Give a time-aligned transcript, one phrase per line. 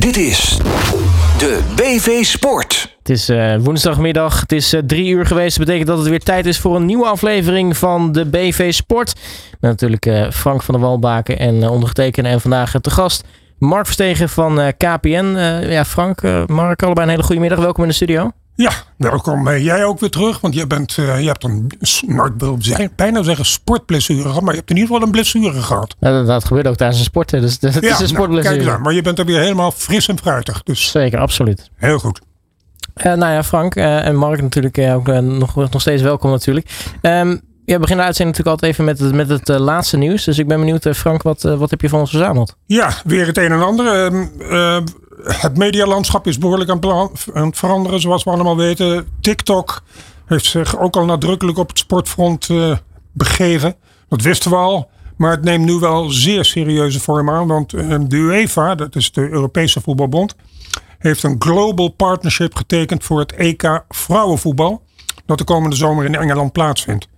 [0.00, 0.56] Dit is
[1.38, 2.96] de BV Sport.
[2.98, 5.56] Het is uh, woensdagmiddag, het is uh, drie uur geweest.
[5.56, 9.14] Dat betekent dat het weer tijd is voor een nieuwe aflevering van de BV Sport.
[9.50, 13.24] Met natuurlijk uh, Frank van der Walbaken en ondergetekende en vandaag te gast
[13.58, 15.36] Mark Verstegen van KPN.
[15.68, 17.58] ja, Frank, Mark, allebei een hele goede middag.
[17.58, 18.30] Welkom in de studio.
[18.60, 19.56] Ja, welkom.
[19.56, 21.70] jij ook weer terug, want jij bent, je hebt een,
[22.06, 22.58] nou, ik wil
[22.96, 25.96] bijna zeggen sportblessure gehad, maar je hebt in ieder geval een blessure gehad.
[26.00, 28.56] Ja, dat, dat gebeurt ook tijdens een sporten, dus het ja, is een sportblessure.
[28.56, 30.62] Nou, kijk maar je bent er weer helemaal fris en fruitig.
[30.62, 30.90] Dus.
[30.90, 31.70] Zeker, absoluut.
[31.76, 32.20] Heel goed.
[32.96, 36.66] Uh, nou ja, Frank uh, en Mark natuurlijk uh, ook nog, nog steeds welkom natuurlijk.
[37.02, 40.24] Um, ja, we beginnen de uitzending natuurlijk altijd even met het, met het laatste nieuws.
[40.24, 42.56] Dus ik ben benieuwd, Frank, wat, wat heb je van ons verzameld?
[42.66, 44.12] Ja, weer het een en ander.
[45.24, 49.08] Ehm, het medialandschap is behoorlijk aan, het veranderen, zoals we allemaal weten.
[49.20, 49.82] TikTok
[50.26, 52.48] heeft zich ook al nadrukkelijk op het sportfront
[53.12, 53.74] begeven.
[54.08, 54.90] Dat wisten we al.
[55.16, 57.46] Maar het neemt nu wel zeer serieuze vorm aan.
[57.46, 60.34] Want de UEFA, dat is de Europese voetbalbond
[61.00, 64.82] heeft een global partnership getekend voor het EK vrouwenvoetbal.
[65.26, 67.08] Dat de komende zomer in Engeland plaatsvindt.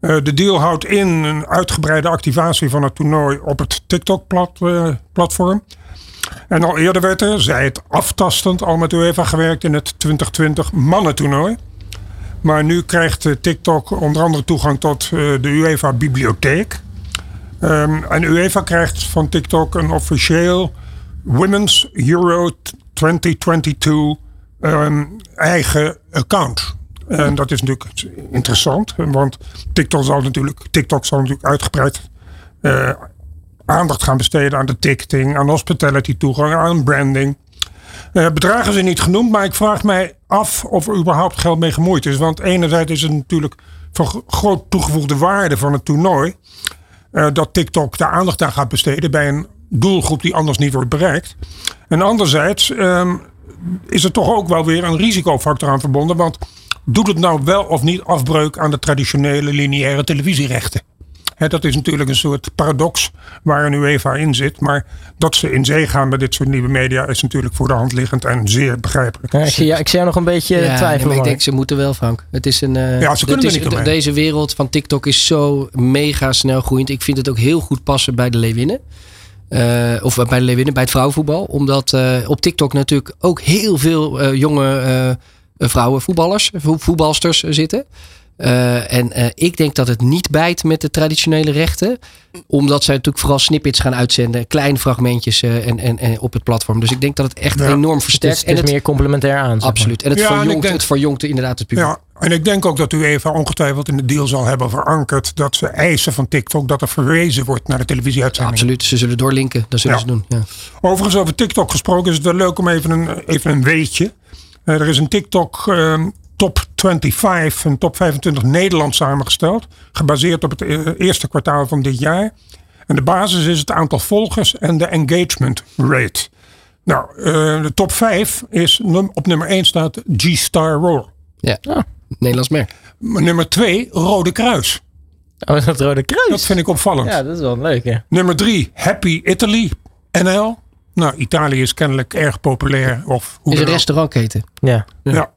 [0.00, 5.62] Uh, de deal houdt in een uitgebreide activatie van het toernooi op het TikTok-platform.
[6.48, 10.72] En al eerder werd er, zij het aftastend, al met UEFA gewerkt in het 2020
[10.72, 11.56] mannentoernooi.
[12.40, 15.10] Maar nu krijgt TikTok onder andere toegang tot uh,
[15.40, 16.80] de UEFA-bibliotheek.
[17.60, 20.72] Um, en UEFA krijgt van TikTok een officieel
[21.22, 22.50] Women's Euro
[22.92, 24.16] 2022
[24.60, 26.74] um, eigen account.
[27.08, 27.90] En dat is natuurlijk
[28.30, 29.38] interessant, want
[29.72, 32.00] TikTok zal natuurlijk, TikTok zal natuurlijk uitgebreid
[32.62, 32.90] uh,
[33.70, 37.36] aandacht gaan besteden aan de ticketing, aan hospitality toegang, aan branding.
[38.12, 41.72] Uh, bedragen zijn niet genoemd, maar ik vraag mij af of er überhaupt geld mee
[41.72, 42.16] gemoeid is.
[42.16, 43.54] Want enerzijds is het natuurlijk
[43.92, 46.34] van groot toegevoegde waarde van het toernooi
[47.12, 50.88] uh, dat TikTok de aandacht aan gaat besteden bij een doelgroep die anders niet wordt
[50.88, 51.36] bereikt.
[51.88, 53.20] En anderzijds um,
[53.88, 56.16] is er toch ook wel weer een risicofactor aan verbonden.
[56.16, 56.38] Want
[56.84, 60.89] doet het nou wel of niet afbreuk aan de traditionele lineaire televisierechten?
[61.48, 63.10] Dat is natuurlijk een soort paradox
[63.42, 64.60] waar een UEFA in zit.
[64.60, 64.86] Maar
[65.18, 67.92] dat ze in zee gaan met dit soort nieuwe media is natuurlijk voor de hand
[67.92, 69.32] liggend en zeer begrijpelijk.
[69.32, 71.16] Ja, ik, zie, ja, ik zie jou nog een beetje ja, twijfelen.
[71.16, 72.26] ik denk ze moeten wel, Frank.
[72.30, 75.68] Het is een, uh, ja, ze kunnen is, niet Deze wereld van TikTok is zo
[75.72, 76.90] mega snel groeiend.
[76.90, 78.80] Ik vind het ook heel goed passen bij de Leeuwinnen.
[79.50, 81.44] Uh, of bij de Leeuwinnen, bij het vrouwenvoetbal.
[81.44, 85.18] Omdat uh, op TikTok natuurlijk ook heel veel uh, jonge
[85.58, 87.84] vrouwen voetballers, voetbalsters zitten.
[88.40, 91.98] Uh, en uh, ik denk dat het niet bijt met de traditionele rechten.
[92.46, 94.46] Omdat zij natuurlijk vooral snippets gaan uitzenden.
[94.46, 96.80] Kleine fragmentjes uh, en, en, en, op het platform.
[96.80, 98.38] Dus ik denk dat het echt enorm versterkt.
[98.38, 99.60] Het is, het is meer complementair aan.
[99.60, 100.02] Absoluut.
[100.02, 101.86] En het, ja, verjongt, denk, het verjongt inderdaad het publiek.
[101.86, 105.36] Ja, en ik denk ook dat u even ongetwijfeld in de deal zal hebben verankerd.
[105.36, 108.56] Dat ze eisen van TikTok dat er verwezen wordt naar de televisieuitzending.
[108.56, 108.82] Absoluut.
[108.82, 109.66] Ze zullen doorlinken.
[109.68, 110.02] Dat zullen ja.
[110.02, 110.24] ze doen.
[110.28, 110.42] Ja.
[110.80, 114.12] Overigens over TikTok gesproken is het wel leuk om even een, even een weetje.
[114.64, 116.08] er is een TikTok ehm,
[116.40, 119.66] top 25, een top 25 Nederland samengesteld.
[119.92, 122.32] Gebaseerd op het e-, eerste kwartaal van dit jaar.
[122.86, 126.28] En de basis is het aantal volgers en de engagement rate.
[126.84, 127.24] Nou, uh,
[127.62, 128.80] de top 5 is
[129.14, 131.04] op nummer 1 staat G-Star Roll.
[131.38, 131.82] Ja, ah.
[132.18, 132.74] Nederlands merk.
[132.98, 134.80] Nummer 2 Rode Kruis.
[135.38, 136.28] Oh, dat Rode Kruis?
[136.28, 137.08] Dat vind ik opvallend.
[137.08, 138.04] Ja, dat is wel leuk, ja.
[138.08, 139.70] Nummer 3 Happy Italy
[140.22, 140.58] NL.
[140.94, 143.02] Nou, Italië is kennelijk erg populair.
[143.06, 144.44] Of hoe is een restaurantketen.
[144.54, 144.86] Ja.
[145.02, 145.12] ja.
[145.12, 145.30] ja.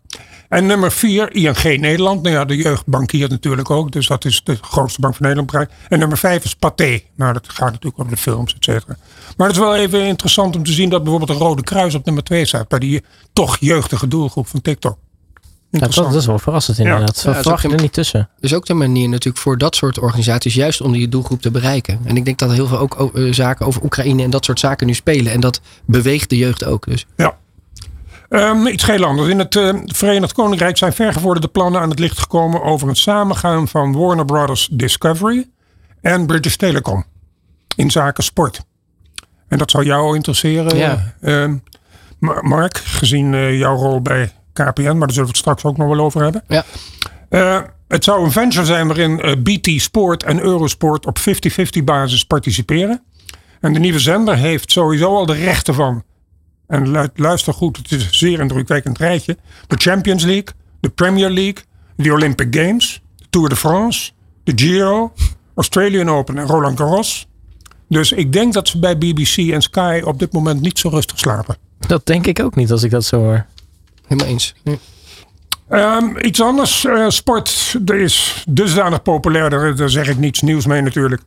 [0.53, 2.21] En nummer vier, ING Nederland.
[2.21, 3.91] Nou ja, de jeugdbank hier natuurlijk ook.
[3.91, 5.69] Dus dat is de grootste bank van Nederland.
[5.89, 7.01] En nummer vijf is Pathé.
[7.15, 8.97] Nou, dat gaat natuurlijk over de films, et cetera.
[9.37, 12.05] Maar het is wel even interessant om te zien dat bijvoorbeeld de Rode Kruis op
[12.05, 12.67] nummer twee staat.
[12.67, 13.03] Bij die
[13.33, 14.97] toch jeugdige doelgroep van TikTok.
[15.69, 17.21] Ja, dat, is wel verrassend inderdaad.
[17.25, 17.33] Ja.
[17.33, 18.29] Verwacht je er niet tussen.
[18.39, 21.99] Dus ook de manier natuurlijk voor dat soort organisaties juist om die doelgroep te bereiken.
[22.03, 24.87] En ik denk dat er heel veel ook zaken over Oekraïne en dat soort zaken
[24.87, 25.31] nu spelen.
[25.31, 26.85] En dat beweegt de jeugd ook.
[26.85, 27.05] Dus.
[27.17, 27.37] Ja,
[28.33, 29.29] Um, iets heel anders.
[29.29, 33.67] In het uh, Verenigd Koninkrijk zijn vergevorderde plannen aan het licht gekomen over een samengaan
[33.67, 35.49] van Warner Brothers Discovery
[36.01, 37.05] en British Telecom
[37.75, 38.61] in zaken sport.
[39.47, 41.13] En dat zou jou interesseren, ja.
[41.21, 41.53] uh,
[42.41, 45.87] Mark, gezien uh, jouw rol bij KPN, maar daar zullen we het straks ook nog
[45.87, 46.43] wel over hebben.
[46.47, 46.63] Ja.
[47.29, 53.03] Uh, het zou een venture zijn waarin BT Sport en Eurosport op 50-50 basis participeren.
[53.59, 56.03] En de nieuwe zender heeft sowieso al de rechten van
[56.73, 59.37] en luister goed, het is een zeer indrukwekkend rijtje.
[59.67, 60.47] De Champions League,
[60.79, 61.63] de Premier League,
[61.95, 64.11] de Olympic Games, de Tour de France,
[64.43, 65.13] de Giro,
[65.55, 67.27] Australian Open en Roland Garros.
[67.89, 71.19] Dus ik denk dat ze bij BBC en Sky op dit moment niet zo rustig
[71.19, 71.57] slapen.
[71.79, 73.45] Dat denk ik ook niet als ik dat zo hoor.
[74.07, 74.55] Helemaal eens.
[75.69, 76.83] Um, iets anders.
[76.83, 79.49] Uh, sport is dusdanig populair.
[79.49, 81.21] Daar, daar zeg ik niets nieuws mee natuurlijk.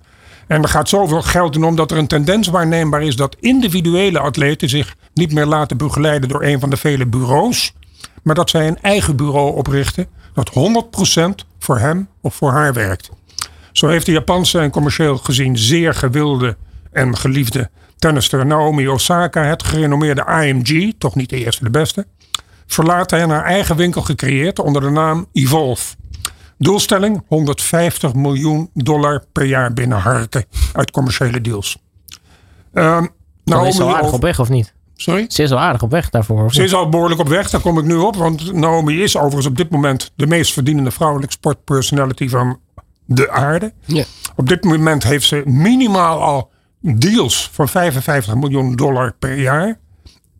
[0.46, 4.68] En er gaat zoveel geld in omdat er een tendens waarneembaar is dat individuele atleten
[4.68, 7.72] zich niet meer laten begeleiden door een van de vele bureaus,
[8.22, 13.10] maar dat zij een eigen bureau oprichten dat 100% voor hem of voor haar werkt.
[13.72, 16.56] Zo heeft de Japanse en commercieel gezien zeer gewilde
[16.92, 22.06] en geliefde tennister Naomi Osaka het gerenommeerde IMG, toch niet de eerste de beste,
[22.66, 25.94] verlaten en haar eigen winkel gecreëerd onder de naam Evolve.
[26.58, 31.78] Doelstelling 150 miljoen dollar per jaar binnenharken uit commerciële deals.
[32.72, 33.08] Um,
[33.44, 34.74] Naomi is al aardig op weg of niet?
[34.94, 35.24] Sorry?
[35.28, 36.54] Ze is al aardig op weg daarvoor.
[36.54, 38.16] Ze is al behoorlijk op weg, daar kom ik nu op.
[38.16, 42.60] Want Naomi is overigens op dit moment de meest verdienende vrouwelijke sportpersonality van
[43.04, 43.72] de aarde.
[43.84, 44.04] Ja.
[44.36, 46.50] Op dit moment heeft ze minimaal al
[46.80, 49.78] deals van 55 miljoen dollar per jaar.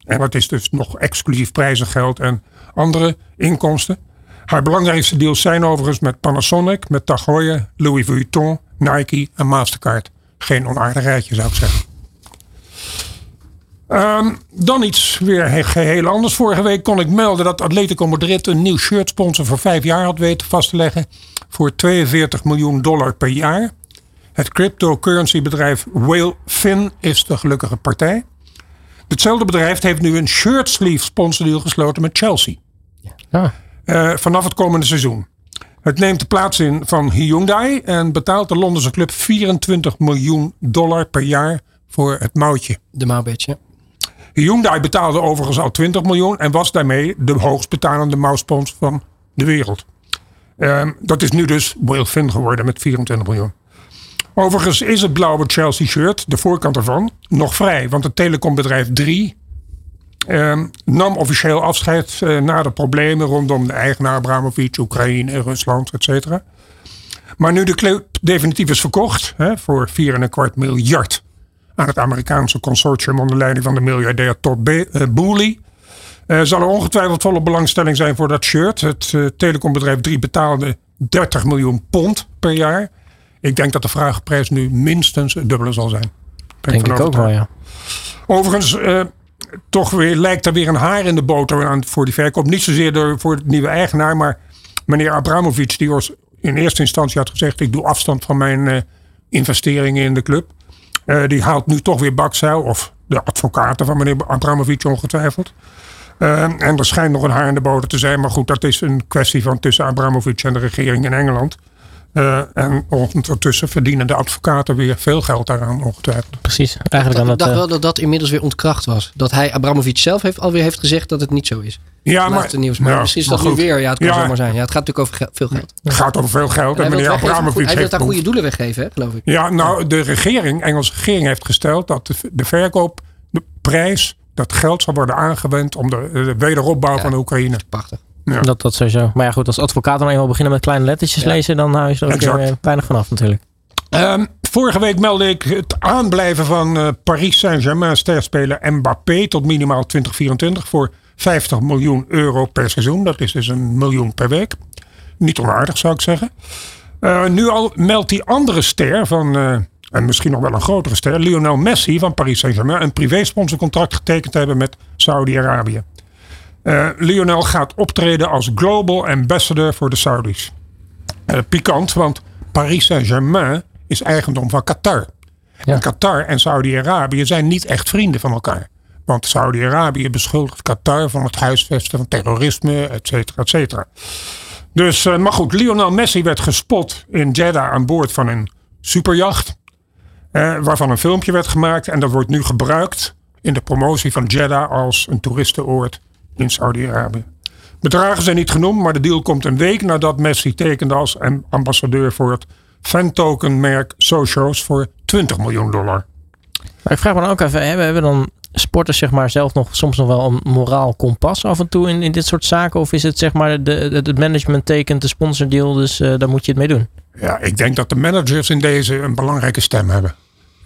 [0.04, 2.42] En dat is dus nog exclusief prijzengeld en
[2.74, 3.96] andere inkomsten.
[4.46, 10.10] Haar belangrijkste deals zijn overigens met Panasonic, met Tag Heuer, Louis Vuitton, Nike en Mastercard.
[10.38, 11.84] Geen onaardig rijtje zou ik zeggen.
[13.88, 16.34] Ehm, dan iets weer geheel anders.
[16.34, 20.18] Vorige week kon ik melden dat Atletico Madrid een nieuw shirtsponsor voor vijf jaar had
[20.18, 21.06] weten vast te leggen.
[21.48, 23.70] Voor 42 miljoen dollar per jaar.
[24.32, 28.24] Het cryptocurrency bedrijf Whalefin is de gelukkige partij.
[29.08, 32.54] Hetzelfde bedrijf heeft nu een shirt sleeve sponsordeal gesloten met Chelsea.
[33.30, 33.52] Ja.
[33.86, 35.26] Uh, vanaf het komende seizoen.
[35.80, 41.06] Het neemt de plaats in van Hyundai en betaalt de Londense club 24 miljoen dollar
[41.06, 42.78] per jaar voor het mouwtje.
[42.90, 43.58] De mouwbedje.
[44.32, 49.02] Hyundai betaalde overigens al 20 miljoen en was daarmee de hoogst betalende mouwspons van
[49.34, 49.84] de wereld.
[50.58, 53.52] Uh, dat is nu dus Whalefin geworden met 24 miljoen.
[54.34, 57.88] Overigens is het blauwe Chelsea shirt, de voorkant ervan, nog vrij.
[57.88, 59.36] Want het telecombedrijf 3
[60.26, 66.26] ehm, nam officieel afscheid uh, na de problemen rondom de eigenaar Abramovic, Oekraïne, Rusland, etc.
[67.36, 69.94] Maar nu de club definitief is verkocht hè, voor 4,25
[70.54, 71.24] miljard
[71.74, 75.58] aan het Amerikaanse consortium onder leiding van de miljardair Todd uh, Boehly.
[76.26, 78.80] Uh, zal er ongetwijfeld volle belangstelling zijn voor dat shirt.
[78.80, 82.90] Het telecombedrijf 3 betaalde 30 miljoen pond per jaar.
[83.40, 86.10] Ik denk dat de vraagprijs nu minstens het dubbele zal zijn.
[86.60, 87.48] denk ik ook wel, ja.
[88.26, 88.76] Overigens,
[89.68, 92.46] toch weer, lijkt er weer een haar in de boter aan voor die verkoop.
[92.46, 94.38] Niet zozeer door, voor het nieuwe eigenaar, maar
[94.86, 95.90] meneer Abramovic, die
[96.40, 98.76] in eerste instantie had gezegd: Ik doe afstand van mijn uh,
[99.28, 100.50] investeringen in de club.
[101.06, 105.52] Uh, die haalt nu toch weer bakzeil, of de advocaten van meneer Abramovic ongetwijfeld.
[106.18, 108.20] en er schijnt nog een haar in de boter te zijn.
[108.20, 111.56] Maar goed, dat is een kwestie van tussen Abramovic en de regering in Engeland.
[112.16, 116.40] Uh, en ondertussen verdienen de advocaten weer veel geld daaraan, ongetwijfeld.
[116.40, 116.76] Precies.
[116.88, 119.12] Eigenlijk ik dacht, wel dat dat inmiddels weer ontkracht was.
[119.14, 121.80] Dat hij, Abramovic zelf, heeft, alweer heeft gezegd dat het niet zo is.
[122.02, 122.78] Ja, maar, nieuws.
[122.78, 123.80] maar precies dat nu weer.
[123.80, 124.54] Ja, het kan zomaar zijn.
[124.54, 125.72] Ja, het gaat natuurlijk over veel geld.
[125.82, 126.78] Het gaat over veel geld.
[126.78, 129.22] En, meneer Abramovic hij wil daar goede doelen weggeven, hè, geloof ik.
[129.24, 134.52] Ja, nou, de regering, Engelse regering heeft gesteld dat de, de verkoop, de prijs, dat
[134.52, 137.56] geld zal worden aangewend om de, de wederopbouw van de Oekraïne.
[137.68, 137.98] Prachtig.
[138.34, 138.40] Ja.
[138.40, 139.10] Dat, dat sowieso.
[139.14, 142.06] Maar ja, goed, als advocaat dan eenmaal beginnen met kleine lettertjes lezen, dan hou je
[142.06, 143.42] er ook weer weinig vanaf natuurlijk.
[143.90, 149.86] Um, vorige week meldde ik het aanblijven van uh, Paris Saint-Germain sterspeler Mbappé tot minimaal
[149.86, 153.04] 2024 voor 50 miljoen euro per seizoen.
[153.04, 154.54] Dat is dus een miljoen per week.
[155.18, 156.30] Niet onaardig zou ik zeggen.
[157.00, 159.52] Uh, nu al meldt die andere ster van, uh,
[159.90, 164.34] en misschien nog wel een grotere ster, Lionel Messi van Paris Saint-Germain, een privésponsorcontract getekend
[164.34, 165.82] hebben met Saudi-Arabië.
[166.66, 170.52] Uh, Lionel gaat optreden als global ambassador voor de Saudis.
[171.26, 175.06] Uh, pikant, want Paris Saint-Germain is eigendom van Qatar.
[175.64, 178.68] En Qatar en Saudi-Arabië zijn niet echt vrienden van elkaar.
[179.04, 183.86] Want Saudi-Arabië beschuldigt Qatar van het huisvesten van terrorisme, et cetera, et cetera.
[184.72, 189.56] Dus, uh, maar goed, Lionel Messi werd gespot in Jeddah aan boord van een superjacht.
[190.60, 191.88] waarvan een filmpje werd gemaakt.
[191.88, 196.00] En dat wordt nu gebruikt in de promotie van Jeddah als een toeristenoord
[196.36, 197.24] in Saudi-Arabië.
[197.80, 201.18] Bedragen zijn niet genoemd, maar de deal komt een week nadat Messi tekende als
[201.50, 202.46] ambassadeur voor het
[202.80, 206.06] fan-token-merk Socios voor 20 miljoen dollar.
[206.82, 209.76] Maar ik vraag me dan ook even, hebben, hebben dan sporters zeg maar zelf nog
[209.76, 212.80] soms nog wel een moraal kompas af en toe in, in dit soort zaken?
[212.80, 213.72] Of is het zeg maar de,
[214.04, 216.88] het management tekent de sponsordeal, dus uh, daar moet je het mee doen?
[217.20, 220.14] Ja, ik denk dat de managers in deze een belangrijke stem hebben.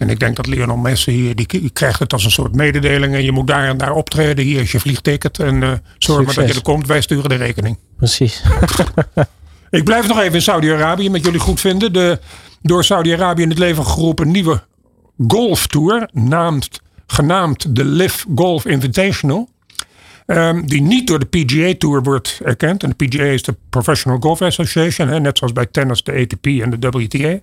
[0.00, 3.14] En ik denk dat Lionel Messi, die krijgt het als een soort mededeling.
[3.14, 4.44] En je moet daar en daar optreden.
[4.44, 5.38] Hier is je vliegticket.
[5.38, 6.86] En uh, zorg maar dat je er komt.
[6.86, 7.78] Wij sturen de rekening.
[7.96, 8.42] Precies.
[9.70, 11.92] ik blijf nog even in Saudi-Arabië met jullie goed vinden.
[11.92, 12.18] De
[12.62, 14.62] door Saudi-Arabië in het leven geroepen nieuwe
[15.28, 16.08] golftour.
[16.12, 19.48] Naamd, genaamd de Live Golf Invitational.
[20.26, 22.82] Um, die niet door de PGA Tour wordt erkend.
[22.82, 25.08] En de PGA is de Professional Golf Association.
[25.08, 27.38] Hè, net zoals bij tennis de ATP en de WTA.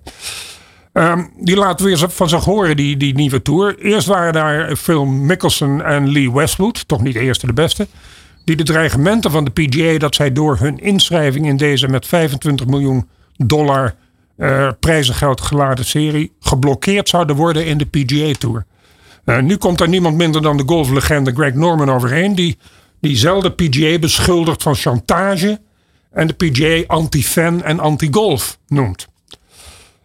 [0.98, 3.78] Ehm, die laat weer van zich horen, die, die nieuwe tour.
[3.78, 7.86] Eerst waren daar Phil Mickelson en Lee Westwood, toch niet de eerste de beste.
[8.44, 12.66] Die de dreigementen van de PGA dat zij door hun inschrijving in deze met 25
[12.66, 13.94] miljoen dollar
[14.36, 18.64] uh, prijzengeld geladen serie geblokkeerd zouden worden in de PGA Tour.
[19.24, 22.58] Uh, nu komt er niemand minder dan de golflegende Greg Norman overheen, die
[23.00, 25.60] diezelfde PGA beschuldigt van chantage
[26.12, 29.08] en de PGA anti-fan en anti-golf noemt.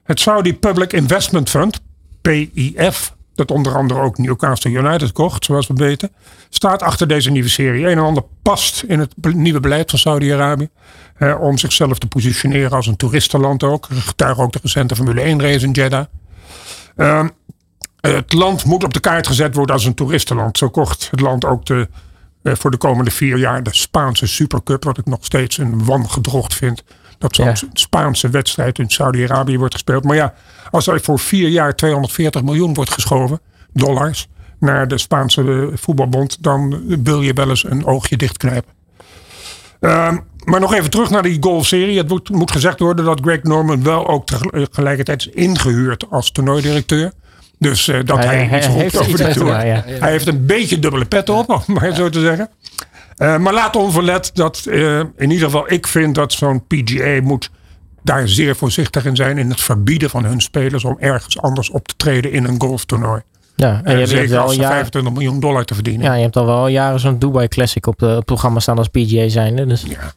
[0.04, 1.82] Het Saudi Public Investment Fund,
[2.22, 6.12] PIF, dat onder andere ook Newcastle United kocht, zoals we weten,
[6.50, 7.86] staat achter deze nieuwe serie.
[7.86, 10.70] Een en ander past in het nieuwe beleid van Saudi-Arabië.
[11.14, 13.88] Eh, om zichzelf te positioneren als een toeristenland ook.
[13.92, 16.06] Getuige ook de recente Formule 1 race in Jeddah.
[16.98, 17.26] Uh,
[18.02, 20.58] het land moet op de kaart gezet worden als een toeristenland.
[20.58, 21.88] Zo kocht het land ook de,
[22.44, 24.84] uh, voor de komende vier jaar de Spaanse Supercup.
[24.84, 26.84] Wat ik nog steeds een wangedrocht vind
[27.32, 30.04] dat zo'n Spaanse wedstrijd in Saudi-Arabië wordt gespeeld.
[30.04, 30.34] Maar ja,
[30.72, 33.40] als er voor vier jaar 240 miljoen wordt geschoven,
[33.74, 34.28] dollars,
[34.60, 38.72] naar de Spaanse voetbalbond, dan wil je wel eens een oogje dichtknijpen.
[39.80, 41.98] Uh, maar nog even terug naar die golfserie.
[41.98, 47.12] Het moet, moet, gezegd worden dat Greg Norman wel ook tegelijkertijd is ingehuurd als toernooieder.
[47.60, 49.44] Dus uh, dat hij, hij, iets hij heeft over de.
[50.00, 52.50] Hij heeft een beetje dubbele pet op, om maar zo te zeggen.
[53.24, 57.52] Uh, maar laat onverlet dat uh, in ieder geval ik vind dat zo'n PGA moet
[58.02, 61.88] daar zeer voorzichtig in zijn in het verbieden van hun spelers om ergens anders op
[61.88, 63.22] te treden in een golftoernooi.
[63.56, 66.06] Ja, en je hebt al jaren, 25 miljoen dollar te verdienen.
[66.06, 69.30] Ja, je hebt al wel jaren zo'n Dubai Classic op het programma staan als PGA
[69.30, 69.66] zijnde.
[69.66, 69.84] Dus.
[69.88, 70.14] Ja.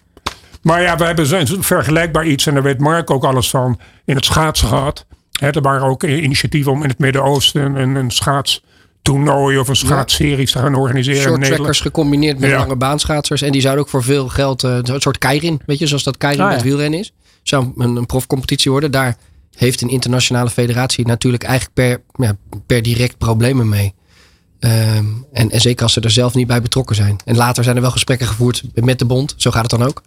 [0.62, 4.16] Maar ja, we hebben zo'n vergelijkbaar iets en daar weet Mark ook alles van in
[4.16, 5.06] het schaatsen gehad.
[5.40, 8.62] er waren ook initiatieven om in het Midden-Oosten een, een schaats
[9.06, 11.22] toernooi of een schaatsseries te gaan organiseren.
[11.22, 13.42] Short trackers gecombineerd met lange baanschaatsers.
[13.42, 16.16] En die zouden ook voor veel geld, uh, een soort keirin, weet je, zoals dat
[16.16, 17.12] keirin ah, met wielrennen is.
[17.42, 18.90] Zou een, een profcompetitie worden.
[18.90, 19.16] Daar
[19.56, 22.36] heeft een internationale federatie natuurlijk eigenlijk per, ja,
[22.66, 23.94] per direct problemen mee.
[24.60, 27.16] Ehm, en, en zeker als ze er zelf niet bij betrokken zijn.
[27.25, 29.34] En later zijn er wel gesprekken gevoerd met de bond.
[29.36, 30.02] Zo gaat het dan ook.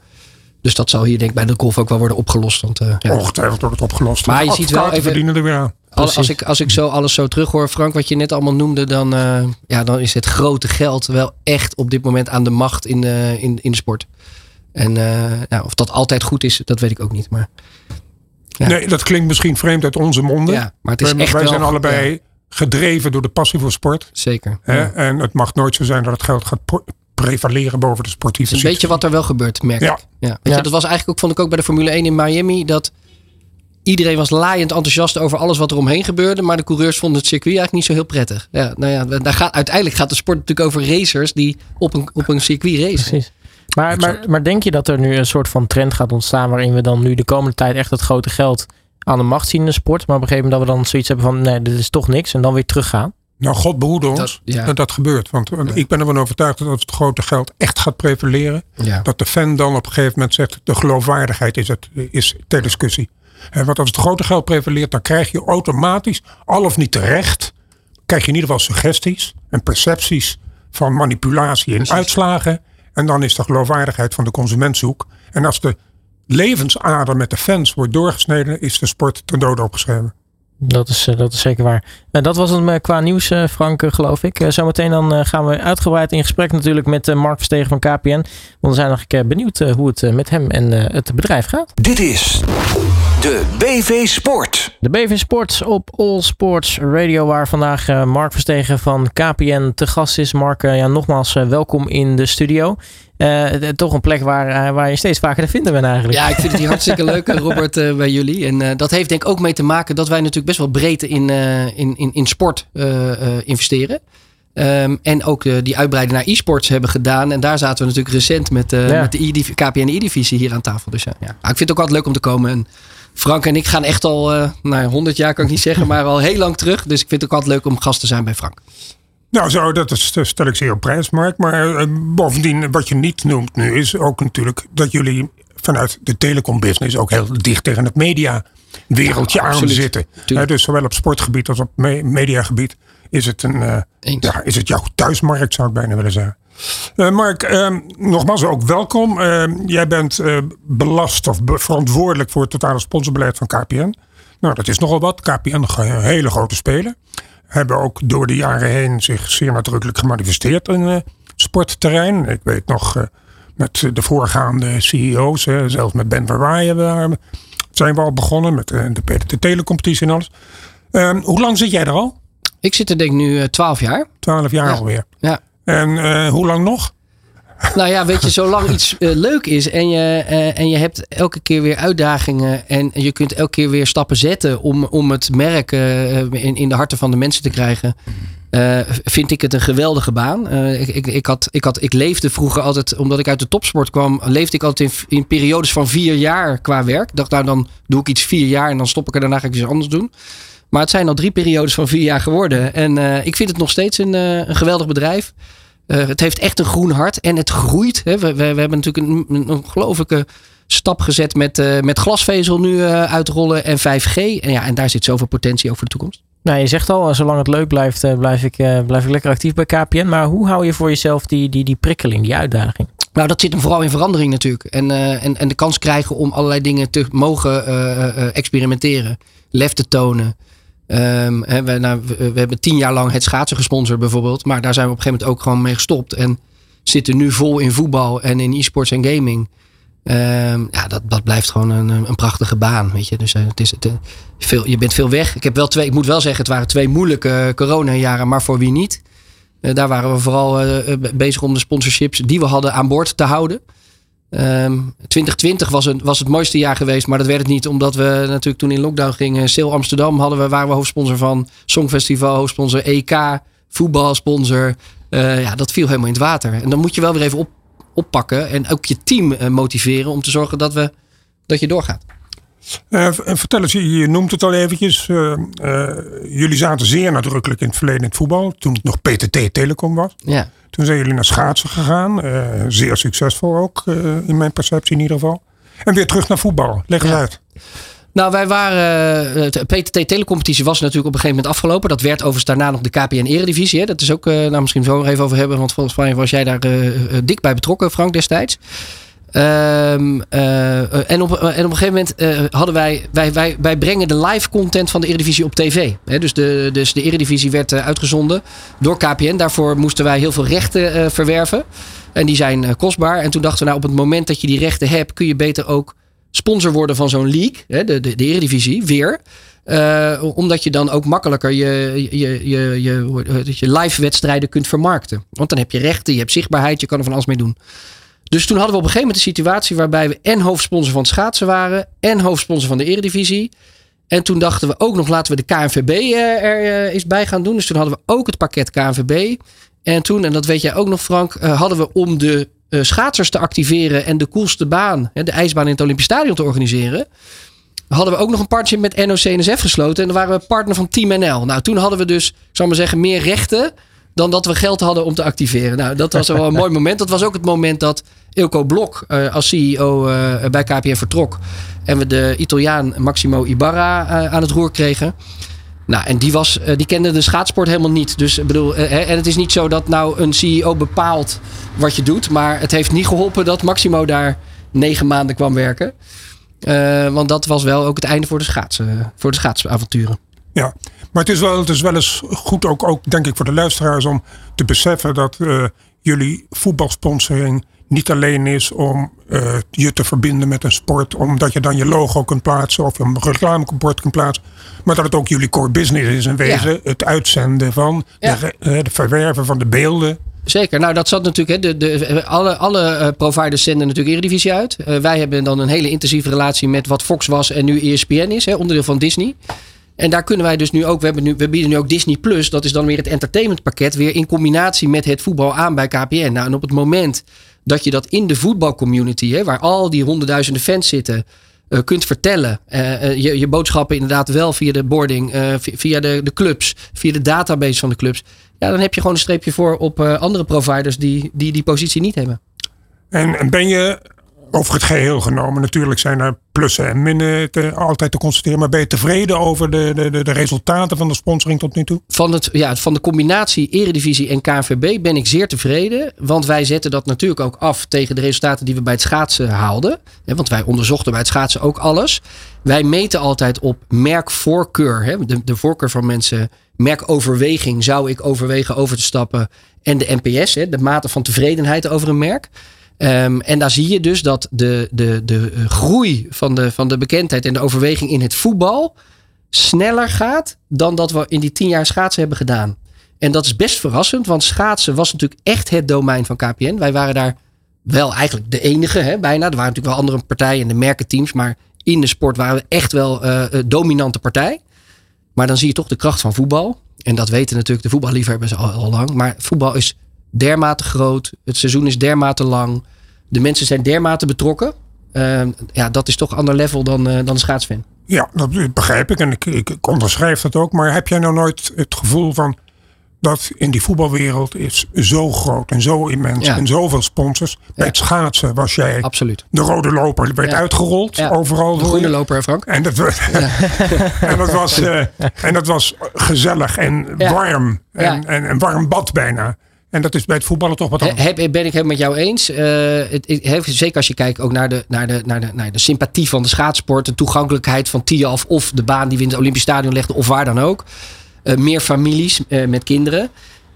[0.61, 2.61] Dus dat zal hier denk ik bij de golf ook wel worden opgelost.
[2.61, 3.13] Want, uh, ja.
[3.13, 4.27] Ongetwijfeld wordt het opgelost.
[4.27, 5.03] Maar je ziet wel even...
[5.03, 5.73] verdienen er weer aan.
[5.99, 9.13] Als, ik, als ik zo alles zo terughoor, Frank, wat je net allemaal noemde, dan,
[9.13, 12.85] uh, ja, dan is het grote geld wel echt op dit moment aan de macht
[12.85, 14.07] in de, in, in de sport.
[14.71, 17.29] En uh, of dat altijd goed is, dat weet ik ook niet.
[17.29, 17.49] Maar,
[18.47, 18.67] ja.
[18.67, 20.53] Nee, dat klinkt misschien vreemd uit onze monden.
[20.55, 24.09] Ja, maar het is wij, echt wij zijn allebei gedreven door de passie voor sport.
[24.13, 24.59] Zeker.
[24.61, 24.83] Hè?
[24.83, 26.59] En het mag nooit zo zijn dat het geld gaat
[27.13, 29.93] prevaleren boven de sportieve Een beetje wat er wel gebeurt, merk ja.
[29.93, 30.05] ik.
[30.19, 30.39] Ja.
[30.43, 32.65] Weet Je, dat was eigenlijk ook, vond ik ook bij de Formule 1 in Miami,
[32.65, 32.91] dat
[33.89, 36.41] iedereen was laaiend enthousiast over alles wat er omheen gebeurde.
[36.41, 38.47] Maar de coureurs vonden het circuit eigenlijk niet zo heel prettig.
[38.51, 42.09] Ja, nou ja, daar gaat, uiteindelijk gaat de sport natuurlijk over racers die op een,
[42.13, 43.09] op een circuit racen.
[43.09, 43.31] Precies.
[43.75, 46.73] Maar, maar, maar denk je dat er nu een soort van trend gaat ontstaan waarin
[46.73, 48.65] we dan nu de komende tijd echt het grote geld
[48.99, 50.07] aan de macht zien in de sport.
[50.07, 52.07] Maar op een gegeven moment dat we dan zoiets hebben van nee, dit is toch
[52.07, 52.33] niks.
[52.33, 53.13] En dan weer teruggaan.
[53.37, 55.29] Nou, God behoede ons dat, dat, gebeurt.
[55.29, 58.63] Want, ik ben ervan overtuigd dat als het grote geld echt gaat prevaleren.
[59.03, 62.61] Dat de fan dan op een gegeven moment zegt de geloofwaardigheid is, het, is ter
[62.61, 63.09] discussie.
[63.51, 67.53] Want als het grote geld prevaleert, dan krijg je automatisch, al of niet terecht,
[68.05, 70.39] krijg je in ieder geval suggesties en percepties
[70.71, 72.61] van manipulatie en uitslagen.
[72.93, 75.07] En dan is de geloofwaardigheid van de consument zoek.
[75.31, 75.77] En als de
[76.27, 80.13] levensader met de fans wordt doorgesneden, is de sport ten dode opgeschreven.
[80.61, 81.83] Dat is, eh, dat is zeker waar.
[82.11, 84.45] En dat was hem eh, qua nieuws, eh, Frank, geloof ik.
[84.47, 88.09] Zometeen dan gaan we uitgebreid in gesprek natuurlijk met Mark Verstegen van KPN.
[88.09, 88.25] Want
[88.59, 91.71] we zijn nog benieuwd hoe het met hem en het bedrijf gaat.
[91.75, 92.41] Dit is
[93.21, 94.77] de BV Sport.
[94.79, 100.17] De BV Sport op All Sports Radio, waar vandaag Mark Verstegen van KPN te gast
[100.17, 100.33] is.
[100.33, 102.75] Mark, ja, nogmaals welkom in de studio.
[103.17, 103.45] Uh,
[103.75, 106.17] toch een plek waar, uh, waar je steeds vaker te vinden bent eigenlijk.
[106.17, 108.45] Ja, ik vind het hier hartstikke leuk, Robert, uh, bij jullie.
[108.45, 111.03] En dat heeft denk ik ook mee te maken dat wij natuurlijk best wel breed
[111.03, 112.67] in, in, in, in sport
[113.43, 113.99] investeren.
[114.53, 117.31] Um, en ook die uitbreiding naar e-sports hebben gedaan.
[117.31, 119.01] En daar zaten we natuurlijk recent met, ja.
[119.01, 120.91] met de KPN E-divisie hier aan tafel.
[120.91, 122.51] Dus ja, ik vind het ook altijd leuk om te komen.
[122.51, 122.67] En
[123.19, 126.19] Frank en ik gaan echt al, nou 100 jaar kan ik niet zeggen, maar al
[126.19, 126.83] heel lang terug.
[126.83, 128.61] Dus ik vind het ook altijd leuk om gast te zijn bij Frank.
[129.31, 131.37] Nou, zo, dat is, stel ik zeer op prijs, Mark.
[131.37, 131.85] Maar uh,
[132.15, 137.09] bovendien, wat je niet noemt nu, is ook natuurlijk dat jullie vanuit de telecombusiness ook
[137.09, 140.05] heel dicht tegen het mediawereldje ja, aan zitten.
[140.27, 142.77] Uh, dus zowel op sportgebied als op me mediagebied
[143.09, 143.81] is het, een, uh,
[144.19, 146.37] ja, is het jouw thuismarkt, zou ik bijna willen zeggen.
[146.95, 149.21] Mark, ehm, nogmaals ook welkom.
[149.21, 150.19] Ehm, jij bent
[150.61, 153.95] belast of verantwoordelijk voor het totale sponsorbeleid van KPN.
[154.39, 155.21] Nou, dat is nogal wat.
[155.21, 156.95] KPN, een hele grote speler
[157.47, 162.25] hebben ook door de jaren heen zich zeer nadrukkelijk gemanifesteerd in het uh, sportterrein.
[162.25, 163.07] Ik weet nog
[163.55, 167.17] met de voorgaande CEO's, zelfs met Ben Verwaaien,
[167.71, 168.91] zijn we al begonnen met de,
[169.27, 170.31] de telecompetitie en alles.
[170.91, 172.17] Ehm, hoe lang zit jij er al?
[172.59, 174.07] Ik zit er denk ik nu twaalf jaar.
[174.19, 175.03] Twaalf jaar alweer.
[175.69, 176.93] En hoe lang nog?
[177.75, 181.07] Nou ja, weet je, zolang iets uh, leuk is en je, uh, en je hebt
[181.07, 185.35] elke keer weer uitdagingen en je kunt elke keer weer stappen zetten om, om het
[185.35, 187.95] merk in, in de harten van de mensen te krijgen,
[189.03, 190.51] vind ik het een geweldige baan.
[190.51, 193.89] Ik, ik, ik, had, ik, had, ik leefde vroeger altijd, omdat ik uit de topsport
[193.89, 197.09] kwam, leefde ik altijd in, in periodes van vier jaar qua werk.
[197.09, 199.39] Ik dacht, nou dan doe ik iets vier jaar en dan stop ik er daarna
[199.39, 200.11] ga ik iets anders doen.
[200.69, 202.73] Maar het zijn al drie periodes van vier jaar geworden.
[202.73, 205.33] En ik vind het nog steeds een, een geweldig bedrijf.
[205.91, 208.01] Uh, het heeft echt een groen hart en het groeit.
[208.03, 208.17] Hè.
[208.17, 210.25] We, we, we, hebben natuurlijk een, een ongelofelijke
[210.67, 214.15] stap gezet met, uh, met glasvezel nu uh, uitrollen en 5G.
[214.15, 216.21] En, ja, en daar zit zoveel potentie voor de toekomst.
[216.43, 218.55] Nou, je zegt al, zolang het leuk blijft, blijf, ik,
[218.87, 220.07] blijf ik lekker actief bij KPN.
[220.07, 222.87] Maar hoe hou je voor jezelf die, die, die prikkeling, die uitdaging?
[223.13, 224.63] Nou, dat zit hem vooral in verandering natuurlijk.
[224.63, 224.91] En,
[225.21, 229.17] en, en de kans krijgen om allerlei dingen te mogen experimenteren.
[229.49, 230.35] Lef te tonen.
[230.89, 234.45] We, nou, we, hebben tien jaar lang het schaatsen gesponsord bijvoorbeeld.
[234.45, 236.13] Maar daar zijn we op een gegeven moment ook gewoon mee gestopt.
[236.13, 236.39] En
[236.83, 239.49] zitten nu vol in voetbal en in e-sports en gaming.
[240.03, 242.91] Um, ja, dat, dat blijft gewoon een, een prachtige baan.
[242.91, 243.17] Weet je.
[243.17, 243.91] Dus uh, het is, het, uh,
[244.39, 245.35] veel, je bent veel weg.
[245.35, 248.57] Ik, heb wel twee, ik moet wel zeggen, het waren twee moeilijke corona-jaren, maar voor
[248.57, 249.01] wie niet.
[249.61, 250.61] Daar waren we vooral
[251.13, 253.61] bezig om de sponsorships die we hadden aan boord te houden.
[254.31, 257.67] Um, ehm, 2020 was, een, was het mooiste jaar geweest, maar dat werd het niet
[257.67, 259.49] omdat we natuurlijk toen in lockdown gingen.
[259.49, 264.75] Sail Amsterdam hadden we, waren we hoofdsponsor van, Songfestival, hoofdsponsor EK, voetbalsponsor.
[265.09, 266.53] Uh, ja, dat viel helemaal in het water.
[266.53, 267.49] En dan moet je wel weer even op,
[267.93, 270.91] oppakken en ook je team uh, motiveren om te zorgen dat, we,
[271.45, 272.05] dat je doorgaat.
[272.89, 275.07] Uh, vertel eens, je noemt het al eventjes.
[275.07, 275.89] Uh, uh,
[276.23, 278.53] jullie zaten zeer nadrukkelijk in het verleden in het voetbal.
[278.59, 280.15] Toen het nog PTT Telecom was.
[280.17, 280.49] Ja.
[280.69, 282.21] Toen zijn jullie naar schaatsen gegaan.
[282.67, 283.83] zeer succesvol ook,
[284.27, 285.41] in mijn perceptie in ieder geval.
[285.83, 286.83] En weer terug naar voetbal.
[286.87, 287.39] Leg eens uit.
[288.11, 289.51] Nou, wij waren.
[289.51, 291.89] De PTT Telecompetitie was natuurlijk op een gegeven moment afgelopen.
[291.89, 293.79] Dat werd overigens daarna nog de KPN Eredivisie.
[293.79, 293.85] Hè.
[293.85, 295.57] Dat is ook, nou misschien zo nog even over hebben.
[295.57, 296.59] Want volgens mij was jij daar
[297.23, 298.57] dik bij betrokken, Frank, destijds.
[299.31, 302.13] Um, uh, en, op, en op een gegeven moment
[302.53, 305.91] hadden wij, wij, wij, wij brengen de live content van de Eredivisie op tv.
[306.19, 308.41] Dus, de, dus de Eredivisie werd uitgezonden
[308.79, 309.35] door KPN.
[309.35, 311.63] Daarvoor moesten wij heel veel rechten verwerven.
[312.13, 313.19] En die zijn kostbaar.
[313.19, 315.35] En toen dachten we, nou op het moment dat je die rechten hebt, kun je
[315.35, 315.95] beter ook
[316.31, 317.85] sponsor worden van zo'n league.
[317.85, 319.19] De, de Eredivisie, weer.
[320.35, 325.23] omdat je dan ook makkelijker je, je, je, je, je live wedstrijden kunt vermarkten.
[325.29, 327.57] Want dan heb je rechten, je hebt zichtbaarheid, je kan er van alles mee doen.
[328.29, 331.01] Dus toen hadden we op een gegeven moment een situatie waarbij we en hoofdsponsor van
[331.01, 333.51] het schaatsen waren en hoofdsponsor van de Eredivisie.
[334.07, 337.27] En toen dachten we ook nog laten we de KNVB eh, er eh, eens bij
[337.27, 337.55] gaan doen.
[337.55, 339.35] Dus toen hadden we ook het pakket KNVB.
[339.83, 343.29] En toen, en dat weet jij ook nog Frank, eh, hadden we om de schaatsers
[343.29, 347.07] te activeren en de coolste baan, de ijsbaan in het Olympisch Stadion te organiseren.
[347.87, 350.03] Hadden we ook nog een partnership met NOC-NSF gesloten.
[350.03, 351.45] En dan waren we partner van Team NL.
[351.45, 353.73] Nou, toen hadden we dus, ik zal maar zeggen, meer rechten
[354.13, 355.77] dan dat we geld hadden om te activeren.
[355.77, 356.99] Nou, dat was wel een mooi moment.
[356.99, 361.39] Dat was ook het moment dat Ilko Blok uh, als CEO eh, bij KPN vertrok.
[361.83, 365.13] En we de Italiaan Maximo Ibarra uh, aan het roer kregen.
[365.85, 368.17] Nou, en die, was, die kende de schaatsport helemaal niet.
[368.17, 371.39] Dus bedoel, en het is niet zo dat nou een CEO bepaalt
[371.75, 372.29] wat je doet.
[372.29, 374.37] Maar het heeft niet geholpen dat Maximo daar
[374.71, 375.93] negen maanden kwam werken.
[377.11, 380.17] want dat was wel ook het einde voor de, schaatsen, voor de schaatsavonturen.
[380.53, 380.73] Ja,
[381.11, 383.53] maar het is wel, het is wel eens goed, ook, ook denk ik voor de
[383.53, 384.23] luisteraars, om
[384.55, 385.65] te beseffen dat uh,
[386.01, 391.59] jullie voetbalsponsoring niet alleen is om uh, je te verbinden met een sport, omdat je
[391.59, 394.43] dan je logo kunt plaatsen of een reclamebord kunt plaatsen,
[394.83, 396.79] maar dat het ook jullie core business is in wezen.
[396.83, 398.35] Het uitzenden van, ja.
[398.35, 400.17] de, uh, de verwerven van de beelden.
[400.45, 400.79] Zeker.
[400.79, 401.63] Nou, dat zat natuurlijk.
[401.63, 404.77] Hè, de, de, alle alle providers zenden natuurlijk Eredivisie uit.
[404.79, 408.31] Uh, wij hebben dan een hele intensieve relatie met wat Fox was en nu ESPN
[408.31, 409.35] is, hè, onderdeel van Disney.
[409.99, 412.17] En daar kunnen wij dus nu ook, we, hebben nu, we bieden nu ook Disney
[412.17, 415.87] Plus, dat is dan weer het entertainmentpakket, weer in combinatie met het voetbal aan bij
[415.87, 416.31] KPN.
[416.31, 417.23] Nou, en op het moment
[417.63, 421.25] dat je dat in de voetbalcommunity, hè, waar al die honderdduizenden fans zitten,
[421.69, 422.59] uh, kunt vertellen.
[422.69, 427.21] Uh, je, je boodschappen inderdaad wel via de boarding, via de, de clubs, via de
[427.21, 428.23] database van de clubs.
[428.59, 432.01] Ja, dan heb je gewoon een streepje voor op andere providers die, die die positie
[432.01, 432.41] niet hebben.
[433.09, 433.99] En ben je
[434.51, 438.59] over het geheel genomen, natuurlijk zijn er plussen en minnen altijd te constateren.
[438.59, 442.01] Maar ben je tevreden over de, de, de resultaten van de sponsoring tot nu toe?
[442.07, 446.13] Van, het, ja, van de combinatie Eredivisie en KNVB ben ik zeer tevreden.
[446.17, 449.49] Want wij zetten dat natuurlijk ook af tegen de resultaten die we bij het schaatsen
[449.49, 449.99] haalden.
[450.25, 452.21] Want wij onderzochten bij het schaatsen ook alles.
[452.61, 455.17] Wij meten altijd op merkvoorkeur.
[455.27, 456.49] De, de voorkeur van mensen.
[456.75, 457.83] Merkoverweging.
[457.83, 459.49] Zou ik overwegen over te stappen?
[459.83, 462.49] En de NPS, de mate van tevredenheid over een merk.
[462.99, 466.97] Ehm, en daar zie je dus dat de, de, de groei van de, van de
[466.97, 468.95] bekendheid en de overweging in het voetbal
[469.49, 472.77] sneller gaat dan dat we in die tien jaar schaatsen hebben gedaan.
[473.17, 476.77] En dat is best verrassend, want schaatsen was natuurlijk echt het domein van KPN.
[476.77, 477.35] Wij waren daar
[477.81, 479.49] wel eigenlijk de enige, hè, bijna.
[479.49, 482.65] Er waren natuurlijk wel andere partijen en de merkenteams, maar in de sport waren we
[482.67, 484.61] echt wel uh, dominante partij.
[485.33, 486.79] Maar dan zie je toch de kracht van voetbal.
[486.97, 489.13] En dat weten natuurlijk de voetballiefhebbers al, al lang.
[489.13, 489.97] Maar voetbal is
[490.29, 491.33] dermate groot.
[491.45, 492.83] Het seizoen is dermate lang.
[493.27, 494.73] De mensen zijn dermate betrokken.
[495.13, 497.83] Uh, ja, dat is toch ander level dan, uh, dan een schaatsfan.
[498.05, 500.71] Ja, dat begrijp ik en ik, ik, ik onderschrijf dat ook.
[500.71, 502.57] Maar heb jij nou nooit het gevoel van
[503.21, 507.57] dat in die voetbalwereld is zo groot en zo immens en zoveel sponsors.
[507.75, 509.45] Bij het schaatsen was jij Absoluut.
[509.51, 511.77] de rode loper, werd uitgerold overal.
[511.77, 512.65] De groene loper, Frank.
[512.65, 512.97] En dat,
[514.21, 514.99] en dat, was, uh,
[515.41, 519.57] en dat was gezellig en warm en, en een warm bad bijna.
[519.89, 521.23] En dat is bij het voetballen toch wat anders.
[521.23, 522.49] Heb, ben ik helemaal met jou eens.
[522.49, 522.57] Uh,
[523.09, 526.29] het, zeker als je kijkt ook naar de, naar, de, naar, de, naar de sympathie
[526.29, 527.05] van de schaatsport.
[527.05, 530.27] De toegankelijkheid van Tiaf of de baan die we in het Olympisch Stadion legden of
[530.27, 530.83] waar dan ook.
[531.43, 533.21] Uh, meer families uh, met kinderen.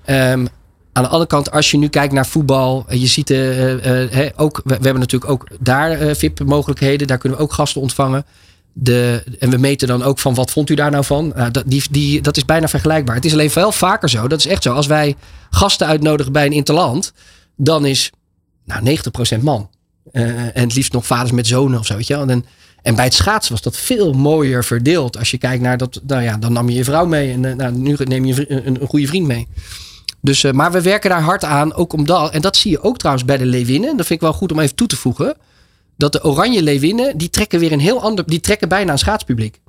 [0.05, 0.47] Um,
[0.93, 4.77] aan de andere kant, als je nu kijkt naar voetbal, je ziet uh, ook, we,
[4.77, 7.07] we, hebben natuurlijk ook daar VIP-mogelijkheden.
[7.07, 8.25] Daar kunnen we ook gasten ontvangen.
[8.73, 11.33] De, en we meten dan ook van wat vond u daar nou van?
[11.37, 13.15] Uh, dat, die, die, dat is bijna vergelijkbaar.
[13.15, 14.27] Het is alleen wel vaker zo.
[14.27, 14.73] Dat is echt zo.
[14.73, 15.15] Als wij
[15.49, 17.13] gasten uitnodigen bij een interland,
[17.55, 18.11] dan is
[18.65, 18.97] nou,
[19.37, 19.69] 90% man.
[20.11, 21.95] Uh, en het liefst nog vaders met zonen of zo.
[21.95, 22.27] Weet je wel?
[22.27, 22.45] En,
[22.81, 25.17] en bij het schaatsen was dat veel mooier verdeeld.
[25.17, 27.53] Als je kijkt naar dat, nou ja, dan nam je je vrouw mee en uh,
[27.53, 29.47] nou, nu neem je een, een, goede vriend mee.
[30.21, 33.25] Dus, maar we werken daar hard aan, ook omdat, en dat zie je ook trouwens
[33.25, 33.97] bij de Leeuwinnen.
[33.97, 35.35] Dat vind ik wel goed om even toe te voegen
[35.97, 39.61] dat de Oranje Leeuwinnen, die trekken weer een heel ander, die trekken bijna een schaatspubliek.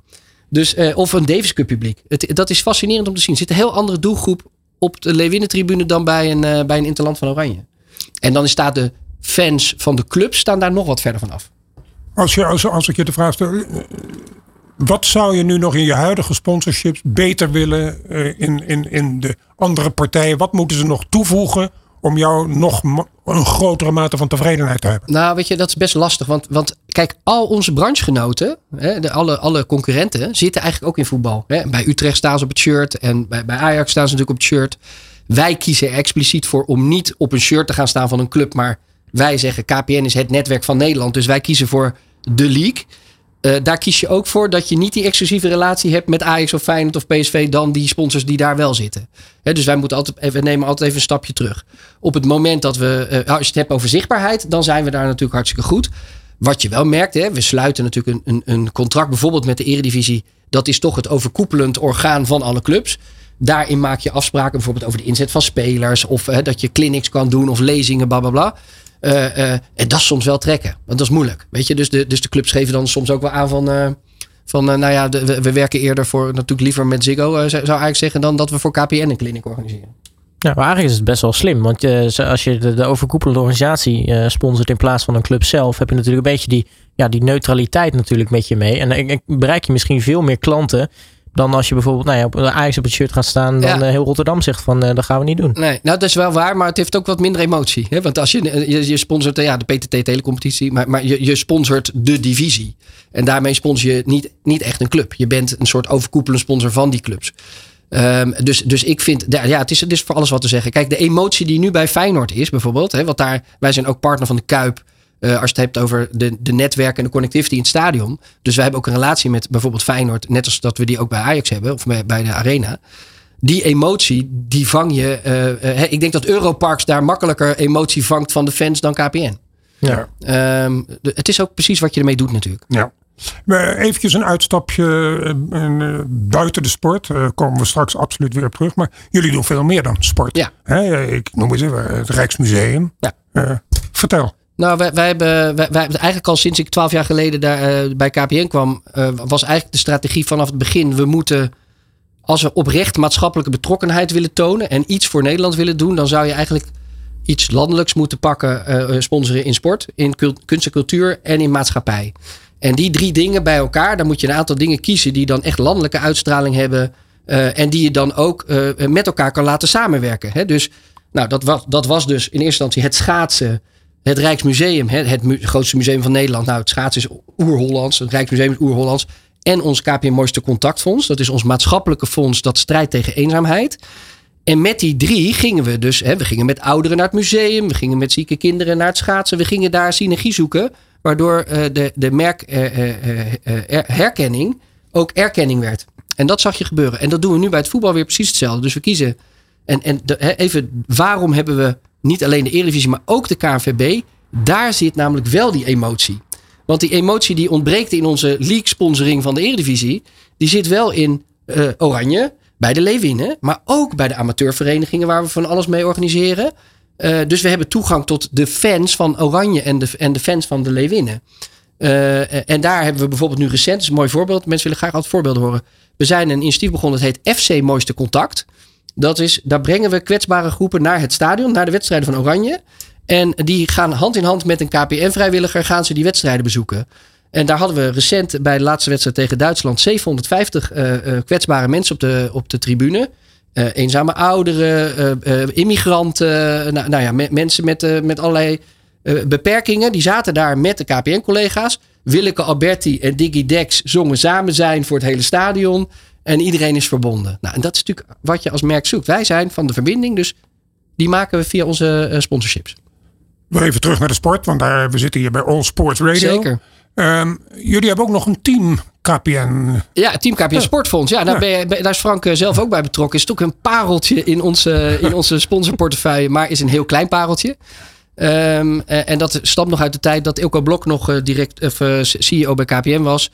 [0.49, 2.03] Dus, eh, of een Davis Cup publiek.
[2.07, 3.33] Het, dat is fascinerend om te zien.
[3.33, 6.85] Er zit een heel andere doelgroep op de Leeuwinnen-tribune dan bij een, uh, bij een
[6.85, 7.65] Interland van Oranje.
[8.19, 11.51] En dan staat de fans van de club staan daar nog wat verder van af.
[12.13, 13.63] Als, je, als, als ik je de vraag stel, eh,
[14.77, 18.09] wat zou je nu nog in je huidige sponsorships beter willen
[18.39, 20.37] in, in, in de andere partijen?
[20.37, 21.71] Wat moeten ze nog toevoegen
[22.05, 22.83] om jou nog
[23.25, 25.11] een grotere mate van tevredenheid te hebben?
[25.11, 26.27] Nou, weet je, dat is best lastig.
[26.27, 31.05] Want, want kijk, al onze branchegenoten, hè, de, alle, alle concurrenten, zitten eigenlijk ook in
[31.05, 31.43] voetbal.
[31.47, 31.69] Hè.
[31.69, 34.49] Bij Utrecht staan ze op het shirt en bij, bij Ajax staan ze natuurlijk op
[34.49, 34.77] het shirt.
[35.25, 38.29] Wij kiezen er expliciet voor om niet op een shirt te gaan staan van een
[38.29, 38.79] club, maar
[39.11, 41.13] wij zeggen KPN is het netwerk van Nederland.
[41.13, 42.85] Dus wij kiezen voor de league.
[43.45, 46.53] Uh, daar kies je ook voor dat je niet die exclusieve relatie hebt met Ajax
[46.53, 49.07] of Feyenoord of PSV dan die sponsors die daar wel zitten.
[49.43, 51.65] dus wij moeten altijd, we nemen altijd even een stapje terug.
[51.99, 54.91] Op het moment dat we, uh, als je het hebt over zichtbaarheid, dan zijn we
[54.91, 55.89] daar natuurlijk hartstikke goed.
[56.37, 59.63] Wat je wel merkt, hè, we sluiten natuurlijk een, een, een contract bijvoorbeeld met de
[59.63, 60.23] Eredivisie.
[60.49, 62.97] Dat is toch het overkoepelend orgaan van alle clubs.
[63.37, 66.05] Daarin maak je afspraken bijvoorbeeld over de inzet van spelers.
[66.05, 68.55] Of dat je clinics kan doen of lezingen, bla bla bla.
[69.05, 70.75] Uh, uh, en dat is soms wel trekken.
[70.85, 71.47] Want dat is moeilijk.
[71.49, 73.69] Weet je, dus de, dus de clubs geven dan soms ook wel aan van.
[73.69, 73.87] Uh,
[74.47, 78.21] van nou ja, de, we, werken eerder voor natuurlijk liever met Ziggo, zou, eigenlijk zeggen,
[78.21, 79.87] dan dat we voor KPN een kliniek organiseren.
[80.37, 81.61] Ja, maar eigenlijk is het best wel slim.
[81.61, 81.83] Want
[82.17, 85.95] als je de, de overkoepelende organisatie sponsort in plaats van een club zelf, heb je
[85.95, 88.79] natuurlijk een beetje die, ja, die neutraliteit natuurlijk met je mee.
[88.79, 90.89] En ik bereik je misschien veel meer klanten
[91.35, 93.85] dan als je bijvoorbeeld nou ja, op Ajax op het shirt gaat staan, dan ja.
[93.85, 95.51] heel Rotterdam zegt van uh, dat gaan we niet doen.
[95.53, 97.87] Nee, nou dat is wel waar, maar het heeft ook wat minder emotie.
[97.89, 98.01] Hè?
[98.01, 101.91] Want als je, je, je sponsort ja, de PTT telecompetitie, maar, maar je, je sponsort
[101.93, 102.75] de divisie.
[103.11, 105.13] En daarmee sponsor je niet, niet echt een club.
[105.13, 107.33] Je bent een soort overkoepelende sponsor van die clubs.
[107.89, 110.71] Um, dus, dus ik vind, ja, het is, het is voor alles wat te zeggen.
[110.71, 113.99] Kijk, de emotie die nu bij Feyenoord is, bijvoorbeeld, hè, want daar, wij zijn ook
[113.99, 114.83] partner van de Kuip.
[115.19, 118.19] Uh, als je het hebt over de, de netwerken en de connectivity in het stadion.
[118.41, 120.29] Dus wij hebben ook een relatie met bijvoorbeeld Feyenoord.
[120.29, 121.73] Net als dat we die ook bij Ajax hebben.
[121.73, 122.79] Of bij, bij de Arena.
[123.39, 125.19] Die emotie, die vang je.
[125.61, 129.37] Uh, ik denk dat Europarks daar makkelijker emotie vangt van de fans dan KPN.
[129.77, 130.07] Ja.
[130.65, 132.63] Um, de, het is ook precies wat je ermee doet natuurlijk.
[132.67, 132.91] Ja.
[133.77, 134.83] Even een uitstapje
[135.51, 137.09] uh, buiten de sport.
[137.09, 138.75] Uh, komen we straks absoluut weer op terug.
[138.75, 140.37] Maar jullie doen veel meer dan sport.
[140.37, 140.51] Ja.
[141.07, 142.93] Ik noem eens even het Rijksmuseum.
[142.99, 143.63] Ja.
[143.91, 144.33] vertel.
[144.55, 148.09] Nou, wij, wij, hebben, wij, eigenlijk al sinds ik twaalf jaar geleden daar, uh, bij
[148.09, 150.95] KPN kwam, uh, was eigenlijk de strategie vanaf het begin.
[150.95, 151.51] We moeten,
[152.21, 156.25] als we oprecht maatschappelijke betrokkenheid willen tonen en iets voor Nederland willen doen, dan zou
[156.25, 156.65] je eigenlijk
[157.23, 160.15] iets landelijks moeten pakken, uh, sponsoren in sport, in
[160.45, 162.13] kunst en cultuur en in maatschappij.
[162.59, 165.43] En die drie dingen bij elkaar, dan moet je een aantal dingen kiezen die dan
[165.43, 166.93] echt landelijke uitstraling hebben.
[167.25, 168.45] en die je dan ook
[168.87, 170.29] met elkaar kan laten samenwerken.
[170.33, 170.45] Hè?
[170.45, 170.69] Dus
[171.11, 173.61] nou, dat, was, dat was dus in eerste instantie het schaatsen
[174.09, 176.45] het Rijksmuseum, het, grootste museum van Nederland.
[176.45, 177.99] Nou, het schaatsen is oer-Hollands.
[177.99, 179.07] Het Rijksmuseum is oer-Hollands.
[179.41, 181.07] En ons KPN Mooiste Contactfonds.
[181.07, 183.79] Dat is ons maatschappelijke fonds dat strijdt tegen eenzaamheid.
[184.43, 187.67] En met die drie gingen we dus, hè, we gingen met ouderen naar het museum,
[187.67, 191.63] we gingen met zieke kinderen naar het schaatsen, we gingen daar synergie zoeken, waardoor uh,
[191.71, 195.85] de, de merkherkenning ook erkenning werd.
[196.15, 196.99] En dat zag je gebeuren.
[196.99, 198.61] En dat doen we nu bij het voetbal weer precies hetzelfde.
[198.61, 199.17] Dus we kiezen,
[199.65, 200.01] en, en
[200.35, 204.01] even, waarom hebben we niet alleen de Eredivisie, maar ook de KNVB?
[204.29, 206.19] Daar zit namelijk wel die emotie.
[206.65, 210.03] Want die emotie die ontbreekt in onze league sponsoring van de Eredivisie,
[210.37, 215.23] die zit wel in uh, Oranje, bij de Leeuwinnen, maar ook bij de amateurverenigingen waar
[215.23, 216.53] we van alles mee organiseren.
[216.97, 220.45] Uh, dus we hebben toegang tot de fans van Oranje en de, en de fans
[220.45, 221.21] van de Leeuwinnen.
[221.77, 224.45] Uh, en daar hebben we bijvoorbeeld nu recent, dat is een mooi voorbeeld.
[224.45, 225.61] Mensen willen graag altijd voorbeelden horen.
[225.97, 228.45] We zijn een initiatief begonnen, dat heet FC Mooiste Contact.
[228.95, 232.59] Dat is, daar brengen we kwetsbare groepen naar het stadion, naar de wedstrijden van Oranje.
[233.05, 236.87] En die gaan hand in hand met een KPN-vrijwilliger gaan ze die wedstrijden bezoeken.
[237.31, 241.67] En daar hadden we recent bij de laatste wedstrijd tegen Duitsland 750 uh, uh, kwetsbare
[241.67, 243.09] mensen op de, op de tribune.
[243.53, 246.27] Uh, eenzame ouderen, immigranten,
[246.73, 248.59] nou, nou, ja, mensen met, met allerlei
[249.27, 249.91] beperkingen.
[249.91, 251.79] Die zaten daar met de KPN-collega's.
[252.03, 255.89] Willeke Alberti en Diggy Dex zongen samen zijn voor het hele stadion.
[256.25, 257.37] En iedereen is verbonden.
[257.41, 259.07] Nou, en dat is natuurlijk wat je als merk zoekt.
[259.07, 260.33] Wij zijn van de verbinding, dus
[260.95, 262.75] die maken we via onze sponsorships.
[263.49, 266.33] even terug naar de sport, want daar, we zitten hier bij All Sports Radio.
[266.33, 266.59] Zeker.
[266.93, 269.81] Um, jullie hebben ook nog een team KPN.
[269.93, 271.11] Ja, Team KPN Sportfonds.
[271.11, 273.19] Ja, daar, Ben je, daar is Frank eh, zelf ook bij betrokken.
[273.19, 277.57] Is toch een pareltje in onze, in onze sponsorportefeuille, maar is een heel klein pareltje.
[278.15, 282.53] Um, en dat stamt nog uit de tijd dat Ilko Blok nog direct of, CEO
[282.53, 283.31] bij KPN was.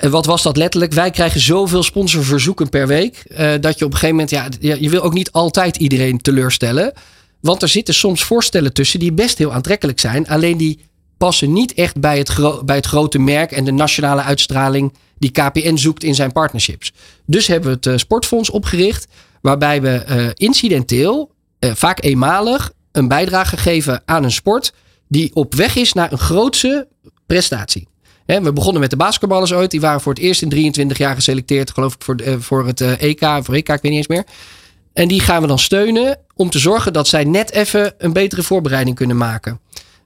[0.00, 0.92] En wat was dat letterlijk?
[0.92, 3.22] Wij krijgen zoveel sponsorverzoeken per week.
[3.60, 6.92] dat je op een gegeven moment, ja, je wil ook niet altijd iedereen teleurstellen.
[7.40, 10.28] Want er zitten soms voorstellen tussen die best heel aantrekkelijk zijn.
[10.28, 10.80] Alleen die
[11.16, 15.76] passen niet echt bij het, bij het grote merk en de nationale uitstraling die KPN
[15.76, 16.92] zoekt in zijn partnerships.
[17.26, 19.06] Dus hebben we het uh, Sportfonds opgericht,
[19.40, 21.30] waarbij we incidenteel,
[21.60, 24.72] vaak eenmalig, een bijdrage geven aan een sport
[25.08, 26.88] die op weg is naar een grootse
[27.26, 27.88] prestatie.
[28.26, 29.70] We begonnen met de basketballers ooit.
[29.70, 33.20] Die waren voor het eerst in 23 jaar geselecteerd, geloof ik, voor, voor het EK.
[33.42, 34.24] Voor EK, ik weet niet eens meer.
[34.92, 38.42] En die gaan we dan steunen om te zorgen dat zij net even een betere
[38.42, 39.60] voorbereiding kunnen maken.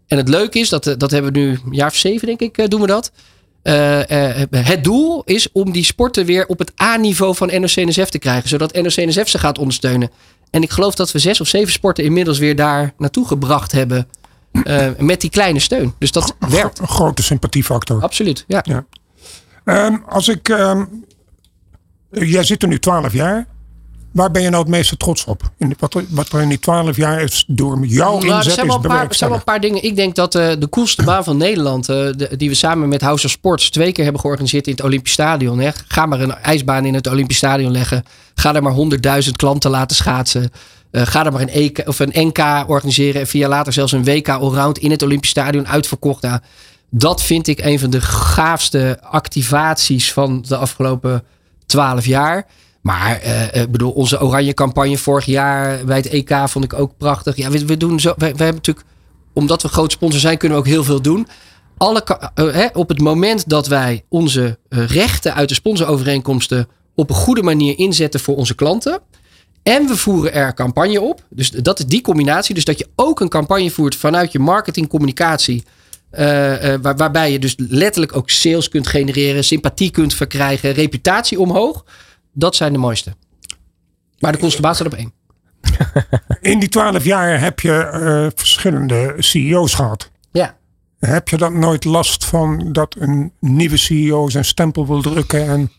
[0.07, 2.41] En het leuke is, dat, eh, dat hebben we nu een jaar of zeven, denk
[2.41, 3.13] ik, eh, doen we dat.
[4.51, 8.49] Het doel is om die sporten weer op het A-niveau van NOC-NSF te krijgen.
[8.49, 10.11] Zodat NOC-NSF ze gaat ondersteunen.
[10.51, 14.09] En ik geloof dat we zes of zeven sporten inmiddels weer daar naartoe gebracht hebben.
[14.53, 15.95] Uh, met die kleine steun.
[15.99, 16.79] Dus dat werkt.
[16.79, 18.03] Een grote sympathiefactor.
[18.03, 18.63] Absoluut, ja.
[18.63, 18.85] ja.
[19.65, 20.49] Um, als ik...
[20.49, 21.05] Um,
[22.11, 23.47] jij zit er nu twaalf jaar.
[24.13, 25.51] Waar ben je nou het meeste trots op?
[25.59, 28.67] In, wat, wat er in die twaalf jaar is door jouw nou, inzet er zijn
[28.67, 29.83] is Er zijn wel een paar dingen.
[29.83, 31.89] Ik denk dat uh, de coolste baan van Nederland...
[31.89, 34.83] Uh, de, die we samen met House of Sports twee keer hebben georganiseerd in het
[34.83, 35.59] Olympisch Stadion.
[35.59, 35.71] Hè.
[35.87, 38.05] Ga maar een ijsbaan in het Olympisch Stadion leggen.
[38.35, 40.51] Ga er maar honderdduizend klanten laten schaatsen.
[40.93, 43.21] Uh, ga er maar een, EK, of een NK organiseren.
[43.21, 46.23] En via later zelfs een WK Allround in het Olympisch Stadion uitverkocht.
[46.23, 46.41] Nou,
[46.91, 51.25] dat vind ik een van de gaafste activaties van de afgelopen
[51.67, 52.47] twaalf jaar.
[52.81, 56.97] Maar uh, ik bedoel, onze oranje campagne vorig jaar bij het EK vond ik ook
[56.97, 57.37] prachtig.
[57.37, 58.15] Ja, we, doen zo.
[58.17, 58.87] We, hebben natuurlijk,
[59.33, 61.27] omdat we groot sponsor zijn, kunnen we ook heel veel doen.
[61.77, 67.43] Alle, uh, op het moment dat wij onze rechten uit de sponsorovereenkomsten op een goede
[67.43, 69.01] manier inzetten voor onze klanten.
[69.63, 71.25] En we voeren er campagne op.
[71.29, 72.55] Dus dat is die combinatie.
[72.55, 75.65] Dus dat je ook een campagne voert vanuit je marketingcommunicatie.
[76.13, 76.19] Uh,
[76.83, 81.85] waar, waarbij je dus letterlijk ook sales kunt genereren, sympathie kunt verkrijgen, reputatie omhoog.
[82.33, 83.15] Dat zijn de mooiste.
[84.19, 85.13] Maar de kostenbaat staat op één.
[86.41, 90.11] In die twaalf jaar heb je uh, verschillende CEO's gehad.
[90.33, 90.57] Ja.
[90.99, 95.49] Heb je dan nooit last van dat een nieuwe CEO zijn stempel wil drukken?
[95.49, 95.71] En...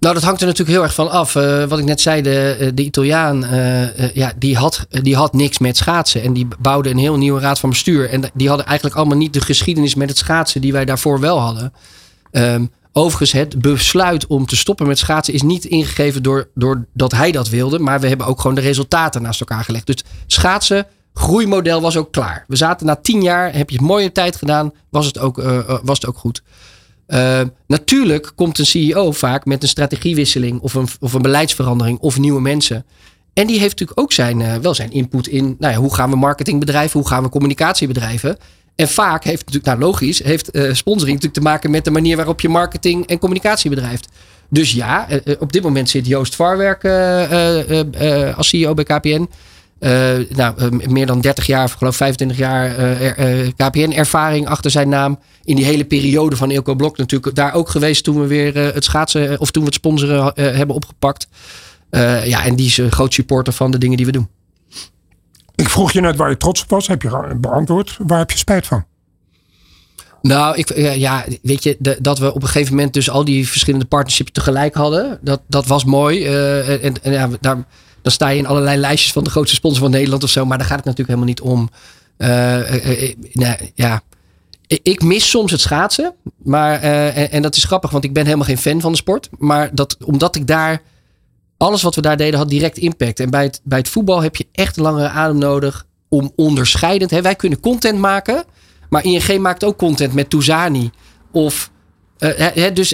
[0.00, 1.34] Nou, dat hangt er natuurlijk heel erg van af.
[1.34, 5.32] Uh, wat ik net zei, de, eh, de Italiaan, uh, ja, die, had, die had
[5.32, 6.22] niks met schaatsen.
[6.22, 8.10] En die bouwde een heel nieuwe raad van bestuur.
[8.10, 11.38] En die hadden eigenlijk allemaal niet de geschiedenis met het schaatsen die wij daarvoor wel
[11.38, 11.72] hadden.
[12.32, 17.12] Um, Overigens, het besluit om te stoppen met schaatsen is niet ingegeven door, door dat
[17.12, 17.78] hij dat wilde.
[17.78, 19.86] Maar we hebben ook gewoon de resultaten naast elkaar gelegd.
[19.86, 22.44] Dus schaatsen, groeimodel was ook klaar.
[22.48, 25.78] We zaten na tien jaar, heb je een mooie tijd gedaan, was het ook, uh,
[25.82, 26.42] was het ook goed.
[27.10, 32.18] Uh, natuurlijk komt een CEO vaak met een strategiewisseling of een, of een beleidsverandering of
[32.18, 32.84] nieuwe mensen.
[33.34, 36.10] En die heeft natuurlijk ook zijn, uh, wel zijn input in nou ja, hoe gaan
[36.10, 38.36] we marketing bedrijven, hoe gaan we communicatie bedrijven.
[38.74, 42.16] En vaak heeft natuurlijk, nou logisch, heeft uh, sponsoring natuurlijk te maken met de manier
[42.16, 44.08] waarop je marketing en communicatie bedrijft.
[44.48, 45.06] Dus ja,
[45.38, 46.84] op dit moment zit Joost Varwerk
[48.36, 49.28] als CEO bij KPN.
[50.28, 52.74] Nou, meer dan 30 jaar, of geloof 25 jaar
[53.56, 55.18] KPN-ervaring achter zijn naam.
[55.44, 58.84] In die hele periode van Ilko Blok natuurlijk daar ook geweest toen we weer het
[58.84, 61.28] schaatsen of toen we het sponsoren hebben opgepakt.
[62.24, 64.28] ja, en die is een groot supporter van de dingen die we doen.
[65.54, 66.86] Ik vroeg je net waar je trots op was.
[66.86, 67.96] Heb je beantwoord.
[68.06, 68.84] Waar heb je spijt van?
[70.22, 73.86] Nou, ik, ja, weet je, dat we op een gegeven moment dus al die verschillende
[73.86, 75.18] partnerships tegelijk hadden.
[75.22, 76.18] Dat, dat was mooi.
[76.18, 77.64] Uh, en, en ja, daar,
[78.02, 80.44] dan sta je in allerlei lijstjes van de grootste sponsor van Nederland of zo.
[80.44, 81.70] Maar daar gaat het natuurlijk helemaal niet om.
[82.18, 82.28] Uh,
[83.32, 84.02] nou, ja,
[84.66, 86.14] ik mis soms het schaatsen.
[86.42, 89.28] Maar, en, dat is grappig, want ik ben helemaal geen fan van de sport.
[89.38, 90.82] Maar dat, omdat ik daar.
[91.56, 93.20] Alles wat we daar deden had direct impact.
[93.20, 97.10] En bij het, bij het voetbal heb je echt langere adem nodig om onderscheidend.
[97.10, 98.44] Hè, wij kunnen content maken.
[98.88, 100.90] Maar ING maakt ook content met Touzani.
[101.32, 101.70] Of
[102.18, 102.88] uh, dus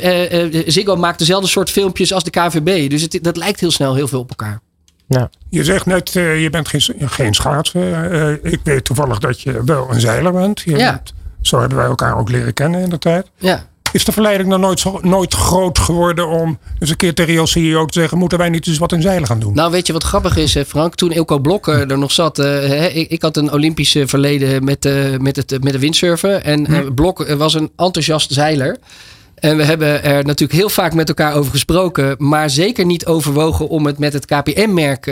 [0.67, 2.91] Ziggo maakt dezelfde soort filmpjes als de KVB.
[2.91, 4.61] Dus het, dat lijkt heel snel heel veel op elkaar.
[5.09, 5.31] Ja.
[5.49, 8.45] Je zegt net, je bent geen, geen schaatser.
[8.45, 10.61] ik weet toevallig dat je wel een zeiler bent.
[10.61, 10.93] Je ja.
[10.93, 13.31] Bent, zo hebben wij elkaar ook leren kennen in de tijd.
[13.37, 13.67] Ja.
[13.93, 17.87] Is de verleiding dan nooit, nooit groot geworden om eens een keer tegen jouw CEO
[17.87, 19.55] te zeggen: moeten wij niet eens wat in zeilen gaan doen?
[19.55, 20.95] Nou, weet je wat grappig is, Frank?
[20.95, 25.17] Toen Ilko Blok er nog zat, uh, ik, ik, had een Olympische verleden met, uh,
[25.19, 26.45] met, het, met de windsurfen.
[26.45, 28.77] En uh, Blok was een enthousiast zeiler.
[29.37, 33.69] En we hebben er natuurlijk heel vaak met elkaar over gesproken, maar zeker niet overwogen
[33.69, 35.07] om het met het KPM-merk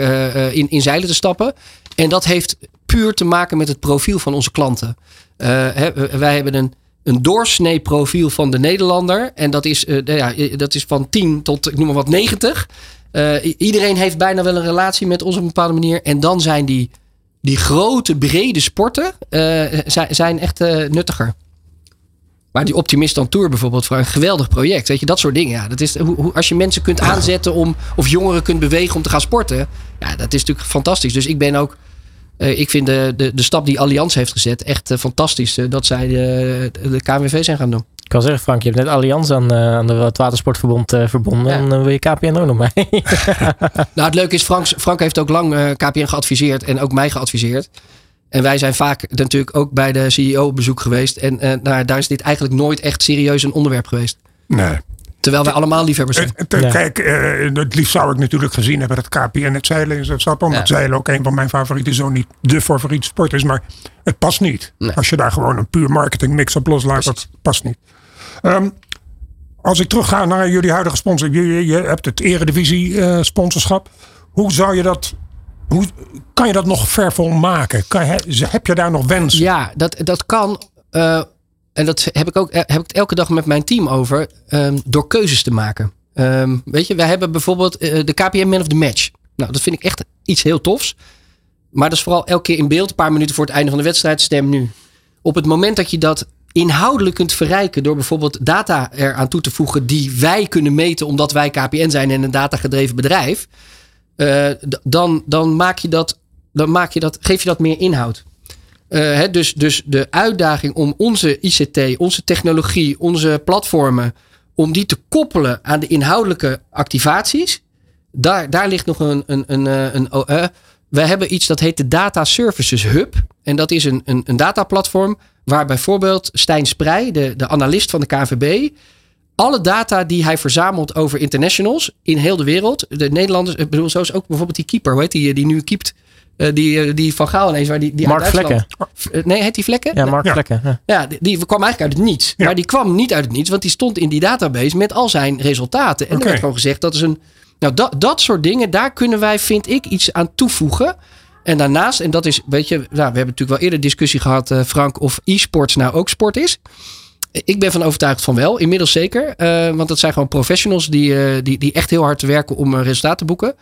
[0.51, 1.53] in, in zeilen te stappen.
[1.95, 4.97] En dat heeft puur te maken met het profiel van onze klanten.
[5.37, 6.73] Hè, wij hebben een
[7.05, 9.31] een doorsnee profiel van de Nederlander.
[9.35, 12.69] En dat is, uh, ja, dat is van 10 tot, ik noem maar wat, 90.
[13.11, 16.01] Uh, eh, iedereen heeft bijna wel een relatie met ons op een bepaalde manier.
[16.03, 16.89] En dan zijn die,
[17.41, 19.13] die grote, brede sporten
[20.09, 20.59] zijn echt
[20.89, 21.33] nuttiger.
[22.55, 24.87] Maar die Optimist on Tour bijvoorbeeld voor een geweldig project.
[24.87, 25.51] Weet je, dat soort dingen.
[25.51, 29.01] Ja, dat is, hoe, als je mensen kunt aanzetten om, of jongeren kunt bewegen om
[29.01, 29.67] te gaan sporten.
[29.99, 31.13] Ja, dat is natuurlijk fantastisch.
[31.13, 31.77] Dus ik ben ook
[32.37, 35.57] uh, ik vind de, de, de stap die Allianz heeft gezet echt uh, fantastisch.
[35.57, 37.85] Uh, dat zij de, de KNWV zijn gaan doen.
[38.03, 41.51] Ik kan zeggen, Frank, je hebt net Allianz aan, aan de Watersportverbond verbonden.
[41.51, 41.57] Ja.
[41.57, 42.71] En dan wil je KPN ook nog mee.
[43.93, 47.69] nou, het leuke is, Frank, Frank heeft ook lang KPN geadviseerd en ook mij geadviseerd.
[48.35, 51.17] En wij zijn vaak natuurlijk ook bij de CEO op bezoek geweest.
[51.17, 54.17] En nou, daar is dit eigenlijk nooit echt serieus een onderwerp geweest.
[54.47, 54.77] Nee.
[55.19, 56.33] Terwijl wij allemaal liefhebbers zijn.
[56.47, 56.69] Ja.
[56.69, 60.07] Kijk, uh, het liefst zou ik natuurlijk gezien hebben dat KPN het zeilen is.
[60.07, 60.75] Dat omdat ja.
[60.75, 63.43] zeilen ook een van mijn favoriete, zo niet de favoriete sport is.
[63.43, 63.63] Maar
[64.03, 64.73] het past niet.
[64.95, 67.77] Als je daar gewoon een puur marketing mix op loslaat, dat past niet.
[68.41, 68.73] Um,
[69.61, 71.29] als ik terugga naar jullie huidige sponsor.
[71.29, 73.89] Je, je hebt het eredivisie uh, sponsorschap.
[74.31, 75.15] Hoe zou je dat
[75.67, 75.85] hoe
[76.33, 77.83] kan je dat nog vervol maken?
[78.49, 79.39] Heb je daar nog wensen?
[79.39, 80.61] Ja, dat, dat kan.
[80.91, 81.21] Uh,
[81.73, 84.81] en dat heb ik ook eh, heb ik elke dag met mijn team over, um,
[84.85, 85.91] door keuzes te maken.
[86.13, 89.09] Um, weet je, wij hebben bijvoorbeeld uh, de KPM Man of the Match.
[89.35, 90.95] Nou, dat vind ik echt iets heel tofs.
[91.69, 93.79] Maar dat is vooral elke keer in beeld, een paar minuten voor het einde van
[93.79, 94.69] de wedstrijd, stem nu.
[95.21, 99.51] Op het moment dat je dat inhoudelijk kunt verrijken door bijvoorbeeld data eraan toe te
[99.51, 103.47] voegen die wij kunnen meten omdat wij KPN zijn en een datagedreven bedrijf,
[104.17, 104.47] uh,
[104.83, 106.19] dan, dan, maak je dat,
[106.53, 108.23] dan maak je dat, geef je dat meer inhoud.
[108.89, 114.15] Uh, dus, dus de uitdaging om onze ICT, onze technologie, onze platformen,
[114.55, 117.63] om die te koppelen aan de inhoudelijke activaties,
[118.11, 119.23] daar, daar ligt nog een.
[119.25, 120.45] een, een, eh, een, uh,
[120.89, 123.15] we hebben iets dat heet de Data Services Hub.
[123.43, 127.99] En dat is een, een, een dataplatform waar bijvoorbeeld Stijn Sprij, de, de analist van
[127.99, 128.69] de KVB,
[129.35, 133.89] alle data die hij verzamelt over internationals in heel de wereld, de Nederlanders, ik bedoel,
[133.89, 135.93] zoals ook bijvoorbeeld die keeper, weet die, die nu keept
[136.37, 138.67] uh, die, eh, die van Gaal ineens, waar die, die Mark Vlekken.
[139.11, 139.91] Uh, nee, heet die Vlekken?
[139.95, 140.61] Ja, Mark Vlekken.
[140.63, 142.33] Ja, ja die, die, kwam eigenlijk uit het niets.
[142.37, 142.45] Ja.
[142.45, 145.09] Maar die kwam niet uit het niets, want die stond in die database met al
[145.09, 146.05] zijn resultaten.
[146.05, 146.21] En okay.
[146.21, 147.21] er werd gewoon gezegd dat is een.
[147.59, 150.95] Nou, dat, dat soort dingen, daar kunnen wij, vind ik, iets aan toevoegen.
[151.43, 154.51] En daarnaast, en dat is, weet je, nou, we hebben natuurlijk wel eerder discussie gehad,
[154.51, 156.59] uh, Frank, of e-sports nou ook sport is.
[157.43, 159.33] Ik ben van overtuigd van wel, inmiddels zeker.
[159.75, 163.25] want dat zijn gewoon professionals die, die, die echt heel hard werken om resultaten te
[163.25, 163.55] boeken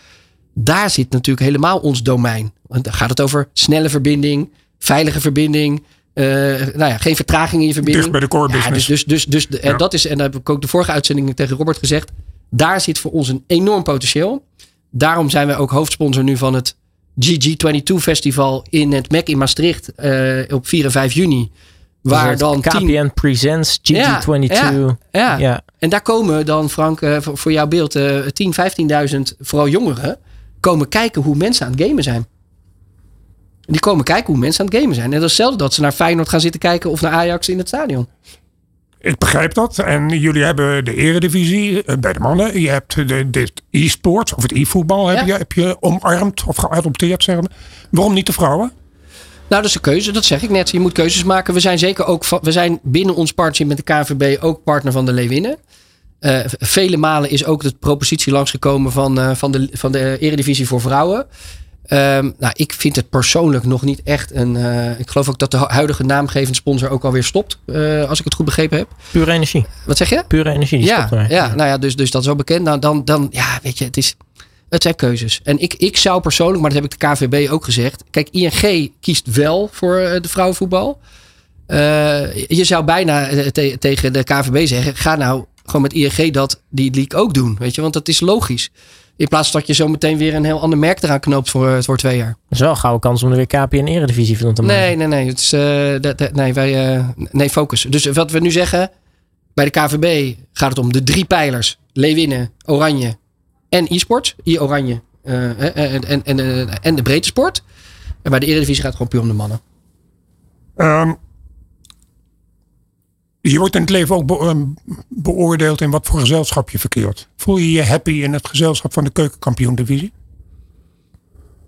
[0.54, 2.54] daar zit natuurlijk helemaal ons domein.
[2.68, 5.84] Want dan gaat het over snelle verbinding, veilige verbinding.
[6.14, 6.26] Uh,
[6.76, 8.06] nou ja, geen vertraging in je verbinding.
[8.06, 8.88] Dicht bij de core business.
[8.88, 11.36] dus, dus, dus, dus en dat is, en dat heb ik ook de vorige uitzending
[11.36, 12.12] tegen Robert gezegd.
[12.50, 14.46] Daar zit voor ons een enorm potentieel.
[14.90, 16.76] Daarom zijn wij ook hoofdsponsor nu van het
[17.26, 19.92] GG22 Festival in het MEC in Maastricht
[20.52, 21.52] op 4 en 5 juni.
[22.04, 23.14] Waar dus dan KPN tien...
[23.14, 23.84] Presents GG22.
[23.92, 28.54] Ja, ja, ja, En daar komen dan, Frank, uh, voor, voor jouw beeld, uh, 10,
[29.14, 30.18] 15.000 vooral jongeren
[30.60, 32.28] komen kijken hoe mensen aan het gamen zijn.
[33.62, 35.14] Die komen kijken hoe mensen aan het gamen zijn.
[35.14, 37.58] En dat is hetzelfde dat ze naar Feyenoord gaan zitten kijken of naar Ajax in
[37.58, 38.08] het stadion.
[39.00, 39.80] Ik begrijp dat.
[39.80, 42.62] En jullie hebben de eredivisie eh, bij de mannen.
[42.62, 47.24] Je hebt de, de e-sport of het e-voetbal heb, je, heb je omarmd of geadopteerd.
[47.24, 47.52] Zeg maar.
[47.92, 48.72] Waarom niet de vrouwen?
[49.54, 50.12] Nou, dat is een keuze.
[50.12, 50.70] Dat zeg ik net.
[50.70, 51.54] Je moet keuzes maken.
[51.54, 55.06] We zijn zeker ook we zijn binnen ons partnership met de KVB ook partner van
[55.06, 55.58] de Leeuwinnen.
[56.60, 61.26] vele malen is ook de propositie langsgekomen van, van, de, van de Eredivisie voor vrouwen.
[61.86, 64.56] Ehm, nou, ik vind het persoonlijk nog niet echt een.
[64.56, 67.58] Uh, ik geloof ook dat de huidige naamgevend sponsor ook alweer stopt.
[67.66, 68.88] Uh, als ik het goed begrepen heb.
[69.12, 69.66] Pure energie.
[69.86, 70.24] Wat zeg je?
[70.28, 70.78] Pure energie.
[70.78, 72.64] Die ja, stopt ja, nou ja, dus, dus dat is wel bekend.
[72.64, 74.16] Nou, dan, dan, ja, weet je, het is.
[74.74, 75.40] Het zijn keuzes.
[75.44, 78.04] En ik, ik zou persoonlijk, maar dat heb ik de KVB ook gezegd.
[78.10, 81.00] Kijk, ING kiest wel voor uh, de vrouwenvoetbal.
[82.48, 86.94] je zou bijna te, tegen de KVB zeggen: ga nou gewoon met ING dat die
[86.94, 87.56] league ook doen.
[87.60, 88.72] Weet je, want dat is logisch.
[89.16, 91.82] In plaats dat je zo meteen weer een heel ander merk eraan knoopt voor, eh,
[91.82, 92.28] voor twee jaar.
[92.28, 94.78] Dat is wel een gouden kans om er weer KPN Eredivisie van te maken.
[94.78, 95.28] Nee, nee, nee.
[95.28, 97.82] Het is, uh, nee, wij, uh, nee, focus.
[97.90, 98.92] Dus wat we nu zeggen,
[99.54, 101.78] bij de KVB gaat het om de drie pijlers.
[101.94, 103.18] Leeuwinnen, Oranje
[103.74, 104.36] en e-sport.
[104.44, 107.64] I-Oranje en, en, en, en de breedte sport.
[108.22, 109.60] Bij de Eredivisie gaat gewoon puur om de mannen.
[110.76, 111.18] Um,
[113.42, 114.64] je wordt in het leven ook ehm,
[115.08, 117.28] beoordeeld in wat voor gezelschap je verkeert.
[117.36, 120.12] Voel je je happy in het gezelschap van de keukenkampioen divisie?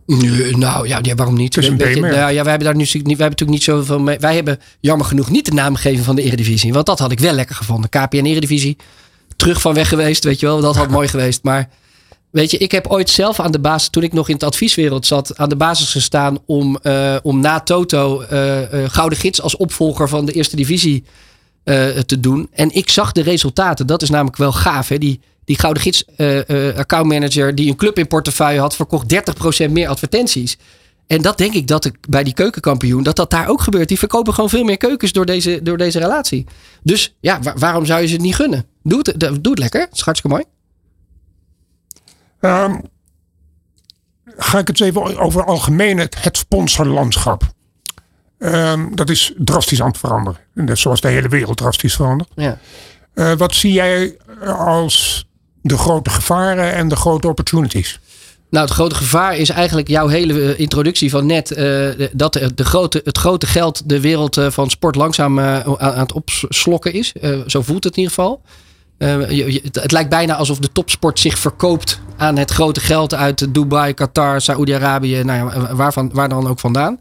[0.05, 1.57] nou ja, ja, waarom niet?
[1.57, 4.19] Een beetje, nou, ja, wij hebben daar nu wij hebben natuurlijk niet zoveel mee.
[4.19, 6.73] Wij hebben jammer genoeg niet de naam gegeven van de Eredivisie.
[6.73, 7.89] Want dat had ik wel lekker gevonden.
[7.89, 8.77] KPN Eredivisie.
[9.35, 10.61] Terug van weg geweest, weet je wel.
[10.61, 11.43] Dat had mooi geweest.
[11.43, 11.69] Maar
[12.35, 15.05] weet je, ik heb ooit zelf aan de basis, toen ik nog in het advieswereld
[15.05, 19.57] zat, aan de basis gestaan om, uh, om na Toto uh, uh, Gouden Gids als
[19.57, 21.03] opvolger van de Eerste Divisie
[22.05, 22.47] te doen.
[22.51, 23.87] En ik zag de resultaten.
[23.87, 24.87] Dat is namelijk wel gaaf.
[24.87, 24.97] Hè?
[24.97, 26.05] Die, die Gouden Gids
[26.77, 29.13] accountmanager die een club in portefeuille had, verkocht
[29.67, 30.57] 30% meer advertenties.
[31.07, 33.87] En dat denk ik dat ik bij die keukenkampioen, dat dat daar ook gebeurt.
[33.87, 36.45] Die verkopen gewoon veel meer keukens door deze, door deze relatie.
[36.83, 38.65] Dus ja, waarom zou je ze het niet gunnen?
[38.83, 39.87] Doe het, doe lekker.
[39.91, 40.43] Het mooi.
[42.45, 42.81] Um,
[44.37, 47.43] ga ik het even over algemeen het, het sponsorlandschap.
[48.39, 50.39] Um, dat is drastisch aan het veranderen.
[50.53, 52.29] Net zoals de hele wereld drastisch verandert.
[52.35, 52.57] Ja.
[53.13, 54.17] Uh, wat zie jij
[54.57, 55.27] als
[55.61, 57.99] de grote gevaren en de grote opportunities?
[58.49, 61.51] Nou, het grote gevaar is eigenlijk jouw hele eh, introductie van net.
[61.51, 66.93] Uh, dat de grote, het grote geld de wereld van sport langzaam aan het opslokken
[66.93, 67.13] is.
[67.45, 68.41] zo voelt het in ieder geval.
[68.97, 73.93] Je, het lijkt bijna alsof de topsport zich verkoopt aan het grote geld uit Dubai,
[73.93, 76.99] Qatar, Saoedi-Arabië, nou ja, waarvan, waar dan ook vandaan.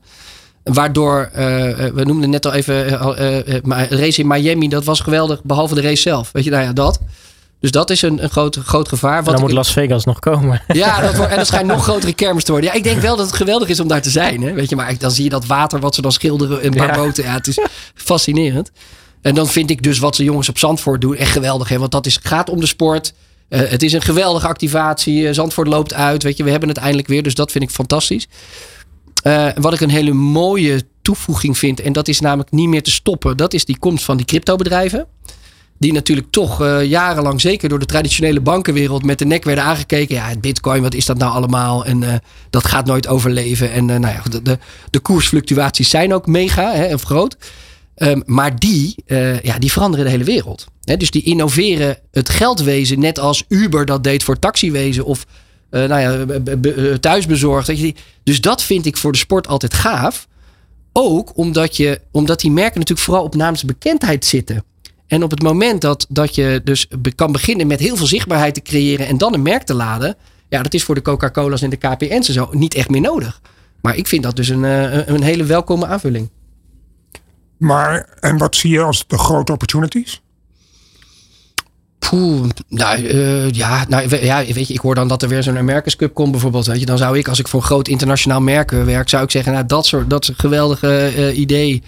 [0.63, 1.39] Waardoor, uh,
[1.95, 6.03] we noemden net al even, uh, race in Miami, dat was geweldig, behalve de race
[6.03, 6.31] zelf.
[6.33, 7.01] Weet je, nou ja, dat.
[7.65, 9.25] Dus dat is een, een groot, groot gevaar.
[9.25, 10.63] Wat dan moet Las Vegas nog komen.
[10.73, 12.71] Ja, dat en dat schijnt nog grotere kermis te worden.
[12.71, 14.43] Ja, ik denk wel dat het geweldig is om daar te zijn.
[14.43, 14.53] Hè?
[14.53, 16.95] Weet je, maar dan zie je dat water wat ze dan schilderen in paar ja.
[16.95, 17.25] boten.
[17.25, 17.59] Ja, het is
[17.95, 18.71] fascinerend.
[19.25, 21.69] En dan vind ik dus wat ze jongens op Zandvoort doen echt geweldig.
[21.69, 21.79] Hè?
[21.79, 23.13] Want dat is, gaat om de sport.
[23.49, 25.33] Uh, het is een geweldige activatie.
[25.33, 26.23] Zandvoort loopt uit.
[26.23, 27.23] Weet je, we hebben het eindelijk weer.
[27.23, 28.29] Dus dat vind ik fantastisch.
[29.27, 32.91] Uh, wat ik een hele mooie toevoeging vind, en dat is namelijk niet meer te
[32.91, 35.07] stoppen, dat is die komst van die cryptobedrijven.
[35.79, 40.15] Die natuurlijk toch jarenlang, zeker door de traditionele bankenwereld, met de nek werden aangekeken.
[40.15, 41.85] Ja, bitcoin, wat is dat nou allemaal?
[41.85, 43.73] En dat gaat nooit overleven.
[43.73, 44.59] En nou ja, de, de,
[44.91, 47.37] de, koersfluctuaties zijn ook mega hè, en groot.
[47.97, 48.95] Um, maar die,
[49.43, 50.67] ja, die veranderen de hele wereld.
[50.81, 55.27] Dus die innoveren het geldwezen, net als Uber dat deed voor taxiwezen of
[55.75, 57.67] uh, nou ja, eh, thuisbezorgd.
[57.67, 57.95] Weet je.
[58.23, 60.29] Dus dat vind ik voor de sport altijd gaaf.
[60.93, 64.65] Ook omdat, je, omdat die merken natuurlijk vooral op naamsbekendheid zitten.
[65.07, 68.63] En op het moment dat, dat je dus kan beginnen met heel veel zichtbaarheid te
[68.63, 70.17] creëren en dan een merk te laden.
[70.49, 73.41] Ja, dat is voor de Coca-Cola's en de KPN's en zo niet echt meer nodig.
[73.81, 76.31] Maar ik vind dat dus een, eh, een hele welkome aanvulling.
[77.57, 80.23] Maar, en wat zie je als de grote opportunities?
[81.99, 85.59] Poeh, nou uh, ja, nou ja, weet je, ik hoor dan dat er weer zo'n
[85.59, 86.67] America's Cup komt bijvoorbeeld.
[86.67, 89.31] Weet je, dan zou ik, als ik voor een groot internationaal merk werk, zou ik
[89.31, 91.83] zeggen, nou dat soort, dat geweldige uh, idee.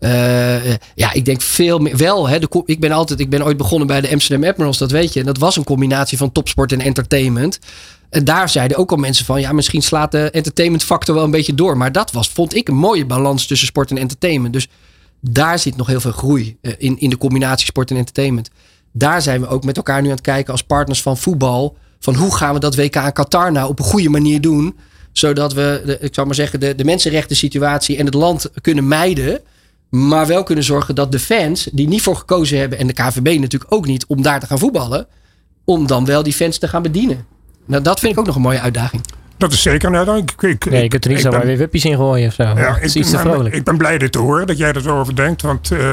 [0.00, 1.96] Uh, ja, ik denk veel meer.
[1.96, 5.12] Wel, hè, ik ben altijd, ik ben ooit begonnen bij de Amsterdam Admirals, dat weet
[5.12, 5.20] je.
[5.20, 7.58] En dat was een combinatie van topsport en entertainment.
[8.10, 11.30] En daar zeiden ook al mensen van, ja, misschien slaat de entertainment factor wel een
[11.30, 11.76] beetje door.
[11.76, 14.52] Maar dat was, vond ik, een mooie balans tussen sport en entertainment.
[14.52, 14.68] Dus
[15.30, 18.50] daar zit nog heel veel groei in, in de combinatie sport en entertainment
[18.98, 21.76] daar zijn we ook met elkaar nu aan het kijken als partners van voetbal.
[21.98, 24.76] Van hoe gaan we dat WK in Qatar nou op een goede manier doen.
[25.12, 28.88] Zodat we, de, ik zou maar zeggen, de, de mensenrechten situatie en het land kunnen
[28.88, 29.40] mijden.
[29.88, 32.78] Maar wel kunnen zorgen dat de fans die niet voor gekozen hebben.
[32.78, 35.06] En de KVB natuurlijk ook niet om daar te gaan voetballen.
[35.64, 37.26] Om dan wel die fans te gaan bedienen.
[37.64, 39.02] Nou, dat vind ik ook nog een mooie uitdaging.
[39.38, 40.30] Dat is zeker uitdaging.
[40.30, 42.42] Ik, ik, nee, je kunt er niet zomaar weer wippies in gooien of zo.
[42.42, 43.54] Ja, is iets te vrolijk.
[43.54, 45.42] Ik ben blij dit te horen dat jij er zo over denkt.
[45.42, 45.90] Want uh,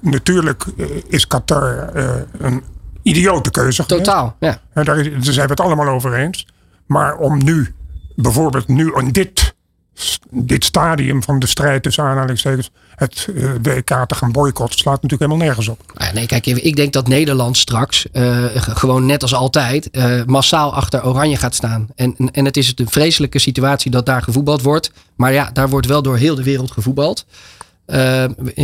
[0.00, 2.62] natuurlijk eh, is Qatar uh, een
[3.02, 4.60] idiote keuze Totaal, ja.
[4.72, 6.46] En daar, zijn we het allemaal over eens.
[6.86, 7.74] Maar om nu,
[8.16, 9.54] bijvoorbeeld nu in dit
[10.30, 13.28] dit stadium van de strijd tussen aanhalingstekens het
[13.62, 16.10] WK te gaan boycotten slaat natuurlijk helemaal nergens op.
[16.14, 21.06] nee, kijk, ik denk dat Nederland straks uh, gewoon net als altijd uh, massaal achter
[21.06, 21.88] Oranje gaat staan.
[21.94, 24.92] En, en het is een vreselijke situatie dat daar gevoetbald wordt.
[25.16, 27.26] Maar ja, daar wordt wel door heel de wereld gevoetbald.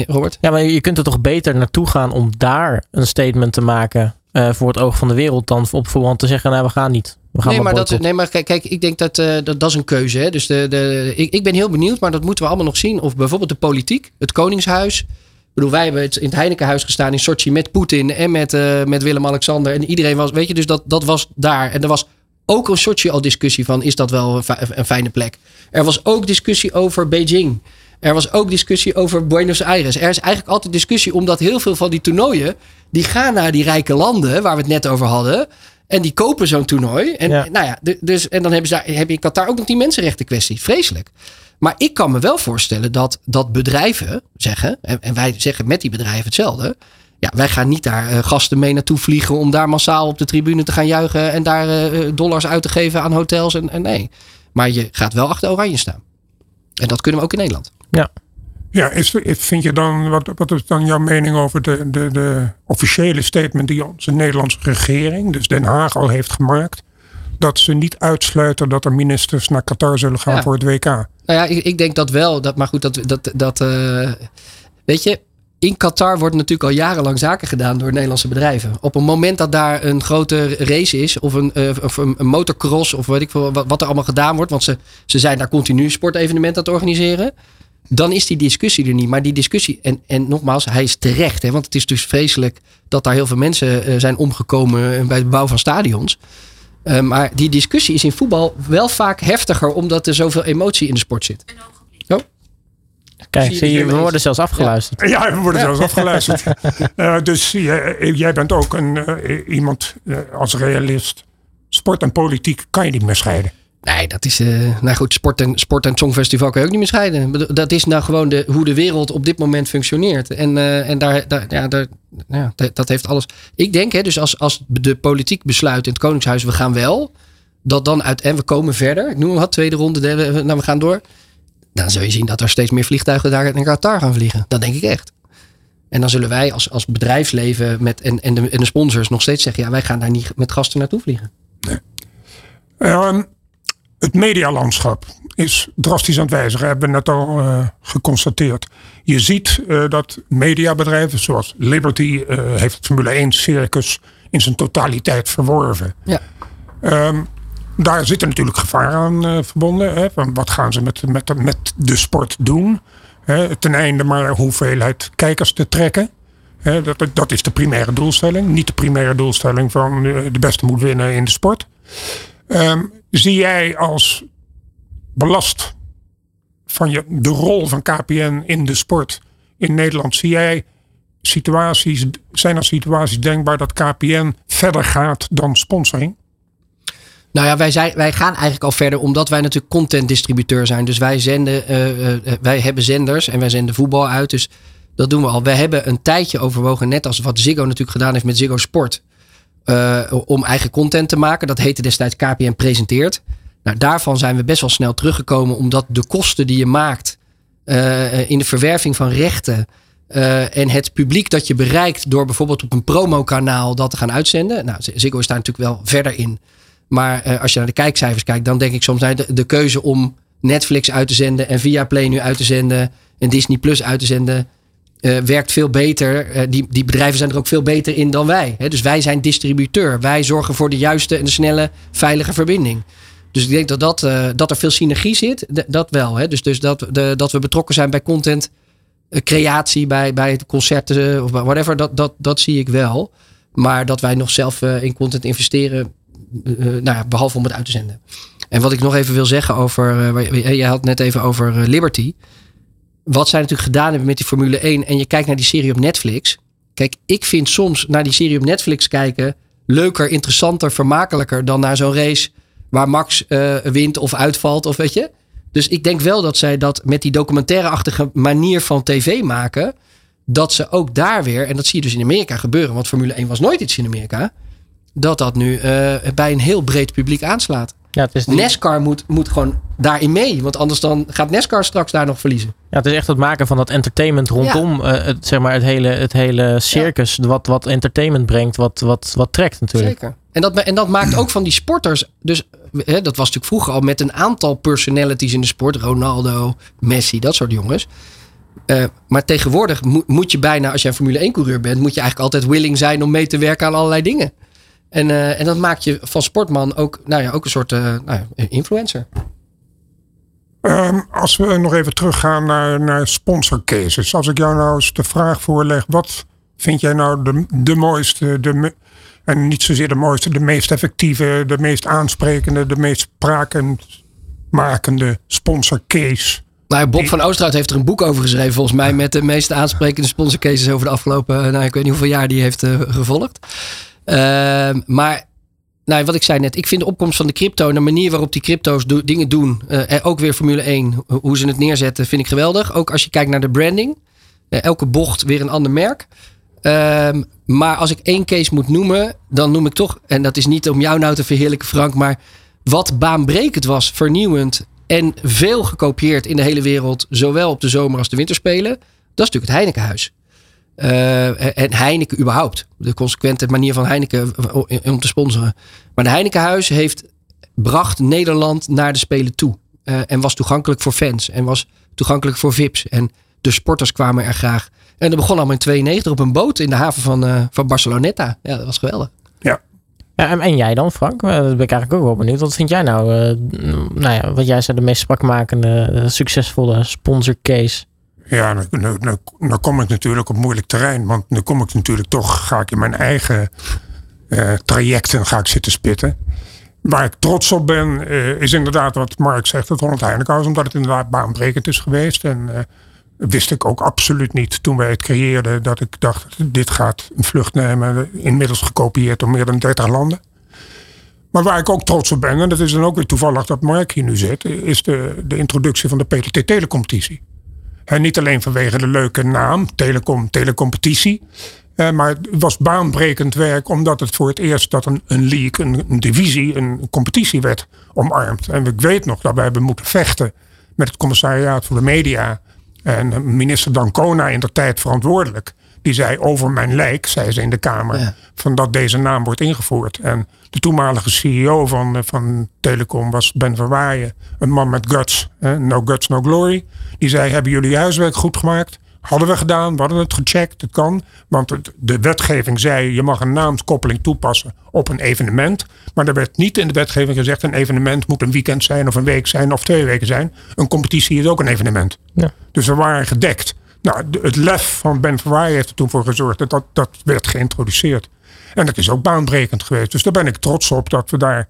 [0.07, 0.39] Robert?
[0.41, 4.15] Ja, maar je kunt er toch beter naartoe gaan om daar een statement te maken
[4.33, 7.18] voor het oog van de wereld dan op voorhand te zeggen, nou we gaan niet
[7.33, 9.85] nee, maar dat, nee, maar kijk, kijk ik denk dat, uh, dat, dat is een
[9.85, 10.19] keuze.
[10.19, 10.31] Hè.
[10.31, 13.01] Dus de, de, ik, ik ben heel benieuwd, maar dat moeten we allemaal nog zien.
[13.01, 15.01] Of bijvoorbeeld de politiek, het Koningshuis.
[15.01, 18.53] Ik bedoel, wij hebben het in het Heinekenhuis gestaan in Sochi met Poetin en met,
[18.53, 19.73] uh, met Willem-Alexander.
[19.73, 21.73] En iedereen was, weet je, dus dat, dat was daar.
[21.73, 22.07] En er was
[22.47, 25.39] ook een Sochi al discussie van, is dat wel een, een fijne plek?
[25.71, 27.61] Er was ook discussie over Beijing.
[28.01, 29.97] Er was ook discussie over Buenos Aires.
[29.97, 32.55] Er is eigenlijk altijd discussie omdat heel veel van die toernooien...
[32.91, 35.47] die gaan naar die rijke landen waar we het net over hadden...
[35.89, 37.13] En die kopen zo'n toernooi.
[37.13, 39.67] En, nou ja, dus, en dan hebben ze daar, heb je in Qatar ook nog
[39.67, 40.61] die mensenrechten kwestie.
[40.61, 41.11] Vreselijk.
[41.59, 45.81] Maar ik kan me wel voorstellen dat, dat bedrijven zeggen, en, en wij zeggen met
[45.81, 46.77] die bedrijven hetzelfde.
[47.19, 50.25] Ja, wij gaan niet daar uh, gasten mee naartoe vliegen om daar massaal op de
[50.25, 53.55] tribune te gaan juichen en daar uh, dollars uit te geven aan hotels.
[53.55, 54.11] En, en nee.
[54.53, 56.03] Maar je gaat wel achter Oranje staan.
[56.75, 57.73] En dat kunnen we ook in Nederland.
[57.91, 58.11] Ja.
[58.71, 62.47] Ja, is, vind je dan, wat, wat is dan jouw mening over de, de, de
[62.65, 66.83] officiële statement die onze Nederlandse regering, dus Den Haag, al heeft gemaakt?
[67.39, 70.85] Dat ze niet uitsluiten dat er ministers naar Qatar zullen gaan voor het WK.
[70.85, 72.41] Nou ja, ik, ik, denk dat wel.
[72.41, 74.13] Dat, maar goed, dat, dat, dat uh,
[74.85, 75.21] weet je,
[75.59, 78.73] in Qatar wordt natuurlijk al jarenlang zaken gedaan door Nederlandse bedrijven.
[78.81, 82.95] Op een moment dat daar een grote race is, of een, uh, of een, motocross,
[82.95, 84.51] of weet ik veel, wat, wat, er allemaal gedaan wordt.
[84.51, 87.33] Want ze, ze zijn daar continu sportevenementen aan het organiseren
[87.89, 89.09] dan is die discussie er niet.
[89.09, 91.43] Maar die discussie, en, en nogmaals, hij is terecht.
[91.43, 95.19] Hè, want het is dus vreselijk dat daar heel veel mensen uh, zijn omgekomen bij
[95.19, 96.19] het bouw van stadions.
[96.85, 100.95] Uh, maar die discussie is in voetbal wel vaak heftiger, omdat er zoveel emotie in
[100.95, 101.45] de sport zit.
[102.09, 102.19] Oh.
[103.31, 105.11] Kijk, zie je, we worden zelfs afgeluisterd.
[105.11, 106.45] Ja, we worden zelfs afgeluisterd.
[106.97, 108.99] uh, dus jij, jij, bent ook een,
[109.47, 109.95] iemand
[110.33, 111.25] als realist.
[111.69, 113.53] Sport en politiek kan je niet meer scheiden.
[113.81, 114.41] Nee, dat is.
[114.41, 117.55] Uh, nou goed, sport en, sport en songfestival kan je ook niet meer scheiden.
[117.55, 120.35] Dat is nou gewoon de, hoe de wereld op dit moment functioneert.
[120.35, 121.87] En, uh, en daar, daar, ja, daar,
[122.29, 123.27] ja, dat heeft alles.
[123.55, 127.13] Ik denk, hè, dus als, als de politiek besluit in het Koningshuis, we gaan wel.
[127.63, 128.21] Dat dan uit.
[128.21, 129.11] En we komen verder.
[129.11, 131.01] Ik noem wat, tweede ronde, derde, nou, we gaan door.
[131.73, 134.45] Dan zul je zien dat er steeds meer vliegtuigen daar naar Qatar gaan vliegen.
[134.49, 135.13] Dat denk ik echt.
[135.89, 139.23] En dan zullen wij als, als bedrijfsleven met, en, en, de, en de sponsors nog
[139.23, 141.31] steeds zeggen: ja, wij gaan daar niet met gasten naartoe vliegen.
[141.61, 141.79] Nee.
[142.79, 143.27] Um,
[143.99, 148.69] het medialandschap is drastisch aan het wijzigen, hebben we net al uh, geconstateerd.
[149.05, 155.29] Je ziet uh, dat mediabedrijven zoals Liberty uh, heeft Formule 1 circus in zijn totaliteit
[155.29, 155.95] verworven.
[156.05, 156.21] Ja.
[156.83, 157.27] Um,
[157.77, 159.95] daar zit er natuurlijk gevaar aan verbonden.
[159.95, 162.81] Hè, van wat gaan ze met, met, met de sport doen?
[163.25, 166.11] Hè, ten einde maar hoeveelheid kijkers te trekken.
[166.59, 168.49] Hè, dat, dat is de primaire doelstelling.
[168.49, 171.67] Niet de primaire doelstelling van de beste moet winnen in de sport.
[172.49, 174.25] Um, zie jij als
[175.15, 175.75] belast
[176.67, 179.21] van je, de rol van KPN in de sport
[179.57, 180.15] in Nederland?
[180.15, 180.65] Zie jij
[181.23, 186.17] situaties, zijn er situaties denkbaar dat KPN verder gaat dan sponsoring?
[187.33, 190.85] Nou ja, wij, zijn, wij gaan eigenlijk al verder omdat wij natuurlijk content distributeur zijn.
[190.85, 194.31] Dus wij zenden, uh, uh, wij hebben zenders en wij zenden voetbal uit.
[194.31, 194.49] Dus
[194.95, 195.43] dat doen we al.
[195.43, 199.03] We hebben een tijdje overwogen, net als wat Ziggo natuurlijk gedaan heeft met Ziggo Sport.
[199.71, 201.47] Uh, om eigen content te maken.
[201.47, 203.23] Dat heette destijds KPN Presenteert.
[203.63, 207.19] Nou, daarvan zijn we best wel snel teruggekomen, omdat de kosten die je maakt
[207.65, 209.67] uh, in de verwerving van rechten.
[210.09, 214.13] Uh, en het publiek dat je bereikt door bijvoorbeeld op een promokanaal dat te gaan
[214.13, 214.65] uitzenden.
[214.65, 216.39] Nou, Ziggo is daar natuurlijk wel verder in.
[216.89, 220.15] Maar als je naar de kijkcijfers kijkt, dan denk ik soms de, de keuze om
[220.41, 223.99] Netflix uit te zenden en via Play nu uit te zenden en Disney Plus uit
[223.99, 224.49] te zenden
[225.01, 226.37] uh, werkt veel beter.
[226.37, 228.55] Uh, die, die bedrijven zijn er ook veel beter in dan wij.
[228.59, 228.69] Hè?
[228.69, 230.01] Dus wij zijn distributeur.
[230.01, 232.83] Wij zorgen voor de juiste en de snelle, veilige verbinding.
[233.31, 235.47] Dus ik denk dat, dat, uh, dat er veel synergie zit.
[235.67, 236.17] dat wel.
[236.17, 236.29] Hè?
[236.29, 238.51] Dus, dus dat, de, dat we betrokken zijn bij content
[239.23, 241.77] creatie, bij, bij concerten of whatever.
[241.77, 243.13] Dat, dat, dat zie ik wel.
[243.53, 245.93] Maar dat wij nog zelf in content investeren.
[246.55, 248.01] nou ja, behalve om het uit te zenden.
[248.49, 250.23] En wat ik nog even wil zeggen over.
[250.55, 252.15] jij had net even over Liberty
[253.09, 255.71] wat zij natuurlijk gedaan hebben met die Formule 1 en je kijkt naar die serie
[255.71, 256.39] op Netflix.
[256.75, 259.37] Kijk, ik vind soms naar die serie op Netflix kijken
[259.67, 262.29] leuker, interessanter, vermakelijker dan naar zo'n race
[262.71, 265.11] waar Max uh, wint of uitvalt of weet je.
[265.53, 269.75] Dus ik denk wel dat zij dat met die documentaire-achtige manier van tv maken,
[270.25, 273.13] dat ze ook daar weer, en dat zie je dus in Amerika gebeuren, want Formule
[273.13, 274.33] 1 was nooit iets in Amerika,
[274.95, 275.63] dat dat nu uh,
[276.15, 277.75] bij een heel breed publiek aanslaat.
[277.91, 278.37] Ja, het is die...
[278.37, 280.43] NASCAR moet, moet gewoon daarin mee.
[280.43, 282.55] Want anders dan gaat NASCAR straks daar nog verliezen.
[282.71, 285.63] Ja, het is echt het maken van dat entertainment rondom eh, het, zeg maar het,
[285.63, 287.17] hele, het hele circus.
[287.17, 289.99] Wat, wat entertainment brengt, wat, wat, wat trekt natuurlijk.
[290.01, 290.17] Zeker.
[290.33, 292.05] En dat, en dat maakt ook van die sporters.
[292.23, 295.77] Dus hè, dat was natuurlijk vroeger al met een aantal personalities in de sport.
[295.77, 297.87] Ronaldo, Messi, dat soort jongens.
[298.67, 302.01] Uh, maar tegenwoordig moet je bijna, als je een Formule 1 coureur bent, moet je
[302.01, 304.33] eigenlijk altijd willing zijn om mee te werken aan allerlei dingen.
[304.91, 307.81] En, uh, en dat maakt je van sportman ook, nou ja, ook een soort uh,
[307.81, 309.07] nou ja, influencer.
[310.61, 314.15] Um, als we nog even teruggaan naar, naar sponsor cases.
[314.15, 316.27] Als ik jou nou eens de vraag voorleg, wat
[316.57, 318.75] vind jij nou de, de mooiste, de,
[319.25, 325.81] en niet zozeer de mooiste, de meest effectieve, de meest aansprekende, de meest sprakenmakende sponsor
[325.87, 326.41] case?
[326.69, 329.53] Nou, Bob van Oosterhout heeft er een boek over geschreven, volgens mij, met de meest
[329.53, 333.39] aansprekende sponsorcases over de afgelopen, nou, ik weet niet hoeveel jaar die heeft uh, gevolgd.
[334.09, 335.25] Ehm, maar
[335.85, 338.11] nou, wat ik zei net, ik vind de opkomst van de crypto en de manier
[338.11, 342.21] waarop die crypto's dingen doen, uh, ook weer Formule 1, hoe ze het neerzetten, vind
[342.21, 342.75] ik geweldig.
[342.75, 343.99] Ook als je kijkt naar de branding.
[344.51, 346.09] Uh, elke bocht weer een ander merk.
[346.61, 350.47] Ehm, maar als ik één case moet noemen, dan noem ik toch, en dat is
[350.47, 352.21] niet om jou nou te verheerlijken, Frank, maar
[352.63, 357.99] wat baanbrekend was, vernieuwend en veel gekopieerd in de hele wereld, zowel op de zomer
[357.99, 358.73] als de winterspelen,
[359.15, 360.13] dat is natuurlijk het Heinekenhuis.
[360.83, 362.67] Uh, en Heineken überhaupt.
[362.77, 364.33] De consequente manier van Heineken
[364.85, 365.55] om te sponsoren.
[365.95, 367.05] Maar de Heinekenhuis heeft
[367.55, 369.59] bracht Nederland naar de Spelen toe.
[369.85, 371.31] Uh, en was toegankelijk voor fans.
[371.31, 372.89] En was toegankelijk voor VIP's.
[372.89, 373.11] En
[373.41, 374.69] de sporters kwamen er graag.
[374.99, 377.67] En dat begon allemaal in 92 op een boot in de haven van, uh, van
[377.67, 378.39] Barceloneta.
[378.43, 379.11] Ja, dat was geweldig.
[379.39, 379.61] Ja.
[380.17, 381.21] ja en jij dan, Frank?
[381.21, 382.41] Dat ben ik eigenlijk ook wel benieuwd.
[382.41, 383.07] Wat vind jij nou,
[383.95, 387.85] nou ja, wat jij zei, de meest sprakmakende, succesvolle sponsor case?
[388.29, 391.07] Ja, nu, nu, nu, kom ik natuurlijk op moeilijk terrein.
[391.07, 393.49] Want nu kom ik natuurlijk toch, ga ik in mijn eigen
[394.29, 396.17] uh, trajecten ga ik zitten spitten.
[396.81, 400.47] Waar ik trots op ben, uh, is inderdaad wat Mark zegt, het Holland Heinekenhuis.
[400.47, 402.25] Omdat het inderdaad baanbrekend is geweest.
[402.25, 402.59] En uh,
[403.17, 405.63] wist ik ook absoluut niet toen wij het creëerden.
[405.63, 408.11] Dat ik dacht, dit gaat een vlucht nemen.
[408.13, 410.21] Inmiddels gekopieerd door meer dan 30 landen.
[411.31, 413.63] Maar waar ik ook trots op ben, en dat is dan ook weer toevallig dat
[413.63, 417.21] Mark hier nu zit, is de, de introductie van de PTT Telecompetitie.
[417.89, 421.23] En niet alleen vanwege de leuke naam, telecom, telecompetitie.
[421.77, 425.67] Uh, maar het was baanbrekend werk omdat het voor het eerst dat een, een league,
[425.89, 428.49] een, divisie, een competitie werd omarmd.
[428.49, 430.33] En ik weet nog dat wij hebben moeten vechten
[430.75, 432.41] met het commissariaat voor de media.
[432.83, 435.55] En minister Dancona in de tijd verantwoordelijk.
[435.89, 439.41] Die zei over mijn lijk, zei ze in de Kamer, van dat deze naam wordt
[439.41, 439.99] ingevoerd.
[439.99, 444.13] En de toenmalige CEO van, eh, van Telecom was Ben Verwaaien.
[444.39, 445.29] Een man met guts.
[445.59, 446.65] no guts, no glory.
[446.99, 448.79] Die zei, hebben jullie huiswerk goed gemaakt?
[449.01, 451.03] Hadden we gedaan, we hadden het gecheckt, het kan.
[451.29, 455.67] Want de wetgeving zei, je mag een naamskoppeling toepassen op een evenement.
[455.95, 458.95] Maar er werd niet in de wetgeving gezegd, een evenement moet een weekend zijn of
[458.95, 460.35] een week zijn of twee weken zijn.
[460.55, 461.99] Een competitie is ook een evenement.
[462.15, 462.33] Ja.
[462.53, 463.55] Dus we waren gedekt.
[463.93, 467.27] Nou, het lef van Ben Verwaaien heeft er toen voor gezorgd dat, dat dat werd
[467.27, 468.09] geïntroduceerd.
[468.55, 469.93] En dat is ook baanbrekend geweest.
[469.93, 471.49] Dus daar ben ik trots op dat we daar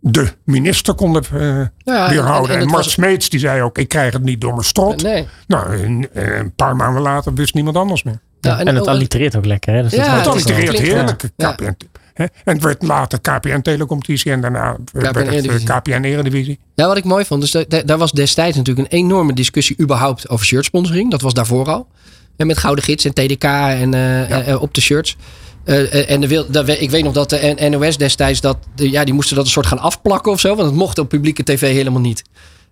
[0.00, 2.56] de minister konden uh, ja, weerhouden.
[2.56, 2.92] En, en, Mart was...
[2.92, 5.02] Smeets die zei ook, ik krijg het niet door mijn strot.
[5.02, 5.28] Nee.
[5.46, 8.20] Nou, een, een paar maanden later wist niemand anders meer.
[8.40, 9.74] Ja, en, het allitereert ook lekker.
[9.74, 9.82] Hè?
[9.82, 11.30] Dus ja, het allitereert heerlijk.
[11.36, 11.76] KPN,
[12.14, 16.58] En het werd later KPN Telecompetitie en daarna KPN werd het KPN Eredivisie.
[16.74, 20.46] Ja, wat ik mooi vond, dus daar was destijds natuurlijk een enorme discussie überhaupt over
[20.46, 21.10] shirtsponsoring.
[21.10, 21.86] Dat was daarvoor al.
[22.36, 25.16] En met Gouden Gids en TDK en uh, op de shirts.
[25.64, 29.14] Uh, en de wil, dat, ik weet nog dat de NOS destijds dat, ja, die
[29.14, 32.00] moesten dat een soort gaan afplakken of zo, want het mocht op publieke tv helemaal
[32.00, 32.22] niet.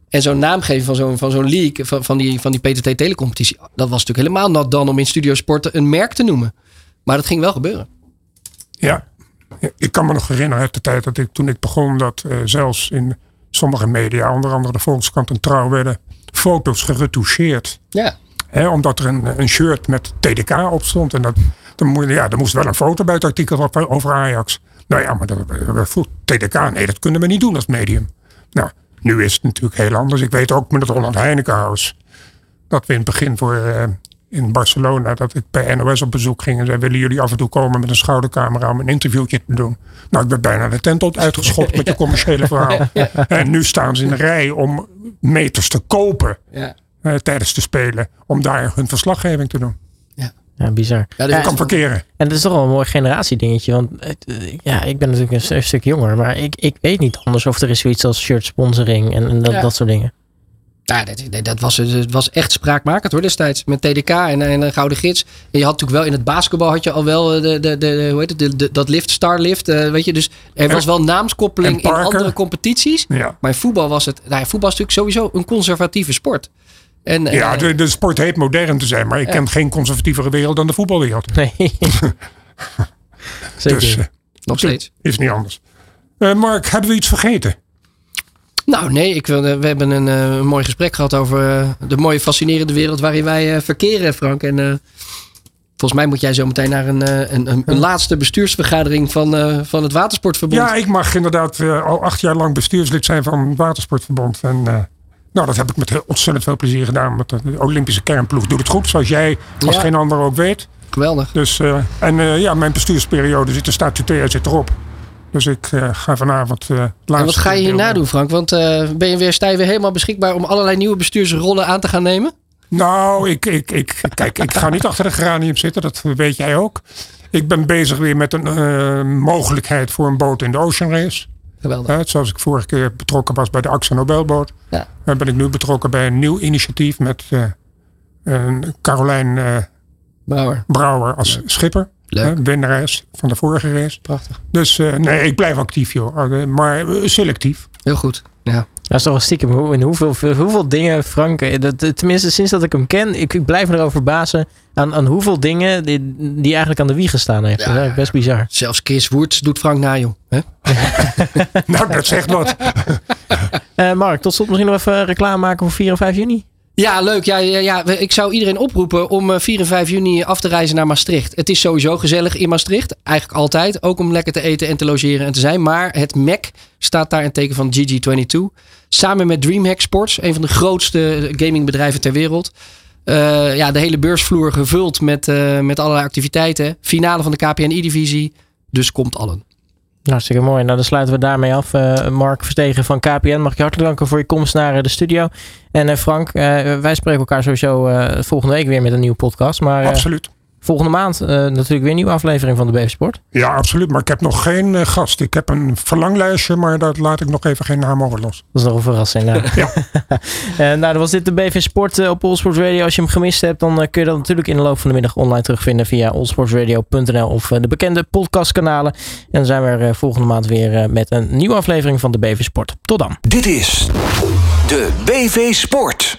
[0.09, 3.57] En zo'n naamgeving van zo'n van zo'n league, van, van, die, van die PTT telecompetitie,
[3.75, 6.55] dat was natuurlijk helemaal nat dan om in Studio Sporten een merk te noemen.
[7.05, 7.89] Maar dat ging wel gebeuren.
[8.71, 9.09] Ja,
[9.77, 12.37] ik kan me nog herinneren uit de tijd dat ik toen ik begon dat uh,
[12.45, 13.17] zelfs in
[13.51, 15.99] sommige media, onder andere de Volkskrant en Trouw, werden
[16.33, 17.81] foto's geretoucheerd.
[17.89, 18.17] Ja.
[18.47, 21.15] He, omdat er een, een shirt met TDK op stond.
[21.15, 21.37] En dat,
[21.77, 24.61] dan, ja, er moest wel een foto bij het artikel over Ajax.
[24.87, 28.09] Nou ja, maar dat, dat, TDK, nee, dat kunnen we niet doen als medium.
[28.51, 28.71] Nou,
[29.01, 30.21] nu is het natuurlijk heel anders.
[30.21, 31.97] Ik weet ook met het Holland Heinekenhuis.
[32.69, 33.85] Dat we in het begin voor, uh,
[34.31, 36.61] in Barcelona, dat ik bij NOS op bezoek ging.
[36.61, 39.55] En zei, willen jullie af en toe komen met een schoudercamera om een interviewtje te
[39.55, 39.77] doen?
[40.11, 42.89] Nou, ik ben bijna de tent uitgeschopt met de commerciële verhaal.
[43.29, 44.89] En nu staan ze in de rij om
[45.21, 46.39] meters te kopen.
[46.51, 46.75] Ja.
[47.03, 48.09] Uh, tijdens de Spelen.
[48.27, 49.77] Om daar hun verslaggeving te doen.
[50.61, 51.07] Ja, bizar.
[51.17, 52.03] Ja, dat kan verkeren.
[52.17, 53.73] En dat is toch wel een mooi generatiedingetje.
[53.73, 56.17] Want eh, ja, ik ben natuurlijk een, stuk jonger.
[56.17, 59.43] Maar ik, ik weet niet anders of er is zoiets als shirt sponsoring en, en
[59.43, 60.13] dat, dat soort dingen.
[60.85, 63.65] Ja, dat, dat, was, dat was echt spraakmakend hoor destijds.
[63.65, 65.25] Met TDK en, en een gouden gids.
[65.51, 67.79] En je had natuurlijk wel in het basketbal had je al wel eh, de, de,
[67.79, 69.69] de, hoe heet het, de, dat lift, starlift.
[69.69, 73.05] Uh, weet je, dus er was wel naamskoppeling in andere competities.
[73.09, 73.37] Ja.
[73.41, 74.21] Maar in voetbal was het.
[74.29, 76.51] Nou, voetbal is natuurlijk sowieso een conservatieve sport.
[77.05, 80.57] En, ja, de, de sport heet modern te zijn, maar ik ken geen conservatievere wereld
[80.57, 81.35] dan de voetbalwereld.
[81.35, 81.53] Nee.
[83.57, 83.81] Zeker.
[83.81, 83.97] Dus,
[84.45, 84.91] Nog steeds.
[85.03, 85.61] Is niet anders.
[86.19, 87.55] Mark, hebben we iets vergeten?
[88.71, 91.97] Nou, nee, ik wil, we hebben een, eh, een, mooi gesprek gehad over eh, de
[91.97, 94.43] mooie, fascinerende wereld waarin wij uh, verkeren, Frank.
[94.43, 94.81] En
[95.77, 99.31] volgens mij moet jij zo meteen naar een, een, een, een laatste bestuursvergadering van,
[99.67, 100.61] van het Watersportverbond.
[100.61, 104.39] Ja, ik mag inderdaad al acht jaar lang bestuurslid zijn van het Watersportverbond.
[104.43, 104.63] En
[105.33, 107.17] nou, dat heb ik met ontzettend veel plezier gedaan.
[107.17, 110.69] Met de Olympische kernploeg doet het goed, zoals jij als geen ander ook weet.
[110.91, 111.33] Geweldig.
[111.33, 111.61] Dus,
[111.99, 114.71] en ja, mijn bestuursperiode zit er statutair zit erop.
[115.31, 116.69] Dus ik uh, ga vanavond.
[116.69, 118.31] Uh, en wat ga je hierna doen, Frank?
[118.31, 121.81] Want uh, ben je weer, sta je weer helemaal beschikbaar om allerlei nieuwe bestuursrollen aan
[121.81, 122.33] te gaan nemen?
[122.69, 126.57] Nou, ik, ik, ik, kijk, ik ga niet achter de geranium zitten, dat weet jij
[126.57, 126.81] ook.
[127.31, 131.27] Ik ben bezig weer met een mogelijkheid voor een boot in de Ocean Race.
[131.61, 132.09] Geweldig.
[132.09, 134.53] zoals ik vorige keer betrokken was bij de Axel Nobelboot.
[134.71, 134.87] Ja.
[135.05, 137.25] Dan ben ik nu betrokken bij een nieuw initiatief met
[138.83, 139.39] Carolijn
[140.25, 140.65] Brouwer.
[140.67, 141.89] Brouwer als schipper.
[142.11, 142.39] Leuk.
[142.43, 144.01] winnares van de vorige race.
[144.01, 144.41] Prachtig.
[144.51, 146.17] Dus uh, nee, ik blijf actief joh.
[146.17, 147.69] Oh, maar uh, selectief.
[147.83, 148.23] Heel goed.
[148.43, 148.67] Ja.
[148.83, 152.63] Dat is toch een stiekem in hoeveel, hoeveel dingen Frank, eh, dat, tenminste sinds dat
[152.63, 156.51] ik hem ken, ik, ik blijf me erover bazen aan, aan hoeveel dingen die, die
[156.51, 157.65] eigenlijk aan de wieg gestaan heeft.
[157.65, 158.47] Ja, dat is best bizar.
[158.49, 160.13] Zelfs Chris Woerts doet Frank na joh.
[161.67, 162.57] nou, dat zegt wat.
[163.77, 166.45] uh, Mark, tot slot misschien nog even reclame maken voor 4 en 5 juni.
[166.81, 167.25] Ja, leuk.
[167.25, 170.77] Ja, ja, ja, ik zou iedereen oproepen om 4 en 5 juni af te reizen
[170.77, 171.37] naar Maastricht.
[171.37, 172.97] Het is sowieso gezellig in Maastricht.
[173.03, 173.83] Eigenlijk altijd.
[173.83, 175.63] Ook om lekker te eten en te logeren en te zijn.
[175.63, 178.63] Maar het MEC staat daar in teken van GG22.
[178.89, 182.51] Samen met DreamHack Sports, een van de grootste gamingbedrijven ter wereld.
[183.05, 186.77] Uh, ja, de hele beursvloer gevuld met, uh, met allerlei activiteiten.
[186.81, 188.33] Finale van de KPN-divisie.
[188.71, 189.50] Dus komt allen.
[190.05, 190.63] Hartstikke mooi.
[190.63, 191.75] Nou, dan sluiten we daarmee af.
[191.75, 194.83] Uh, Mark Verstegen van KPN, mag ik je hartelijk danken voor je komst naar uh,
[194.83, 195.29] de studio.
[195.71, 197.89] En uh, Frank, wij spreken elkaar sowieso
[198.23, 199.61] volgende week weer met een nieuwe podcast.
[199.61, 200.31] Maar, Absoluut.
[200.63, 203.21] Volgende maand uh, natuurlijk weer een nieuwe aflevering van de BV Sport.
[203.31, 203.91] Ja, absoluut.
[203.91, 205.21] Maar ik heb nog geen uh, gast.
[205.21, 208.45] Ik heb een verlanglijstje, maar daar laat ik nog even geen naam over los.
[208.53, 209.25] Dat is nog een verrassing.
[209.25, 209.43] Nou.
[209.55, 209.71] ja.
[210.53, 212.85] uh, nou, dan was dit de BV Sport op Allsports Radio.
[212.85, 214.95] Als je hem gemist hebt, dan kun je dat natuurlijk in de loop van de
[214.95, 218.93] middag online terugvinden via allsportsradio.nl of de bekende podcastkanalen.
[218.93, 219.01] En
[219.31, 222.77] dan zijn we er volgende maand weer met een nieuwe aflevering van de BV Sport.
[222.83, 223.17] Tot dan.
[223.21, 223.87] Dit is
[224.67, 226.19] de BV Sport.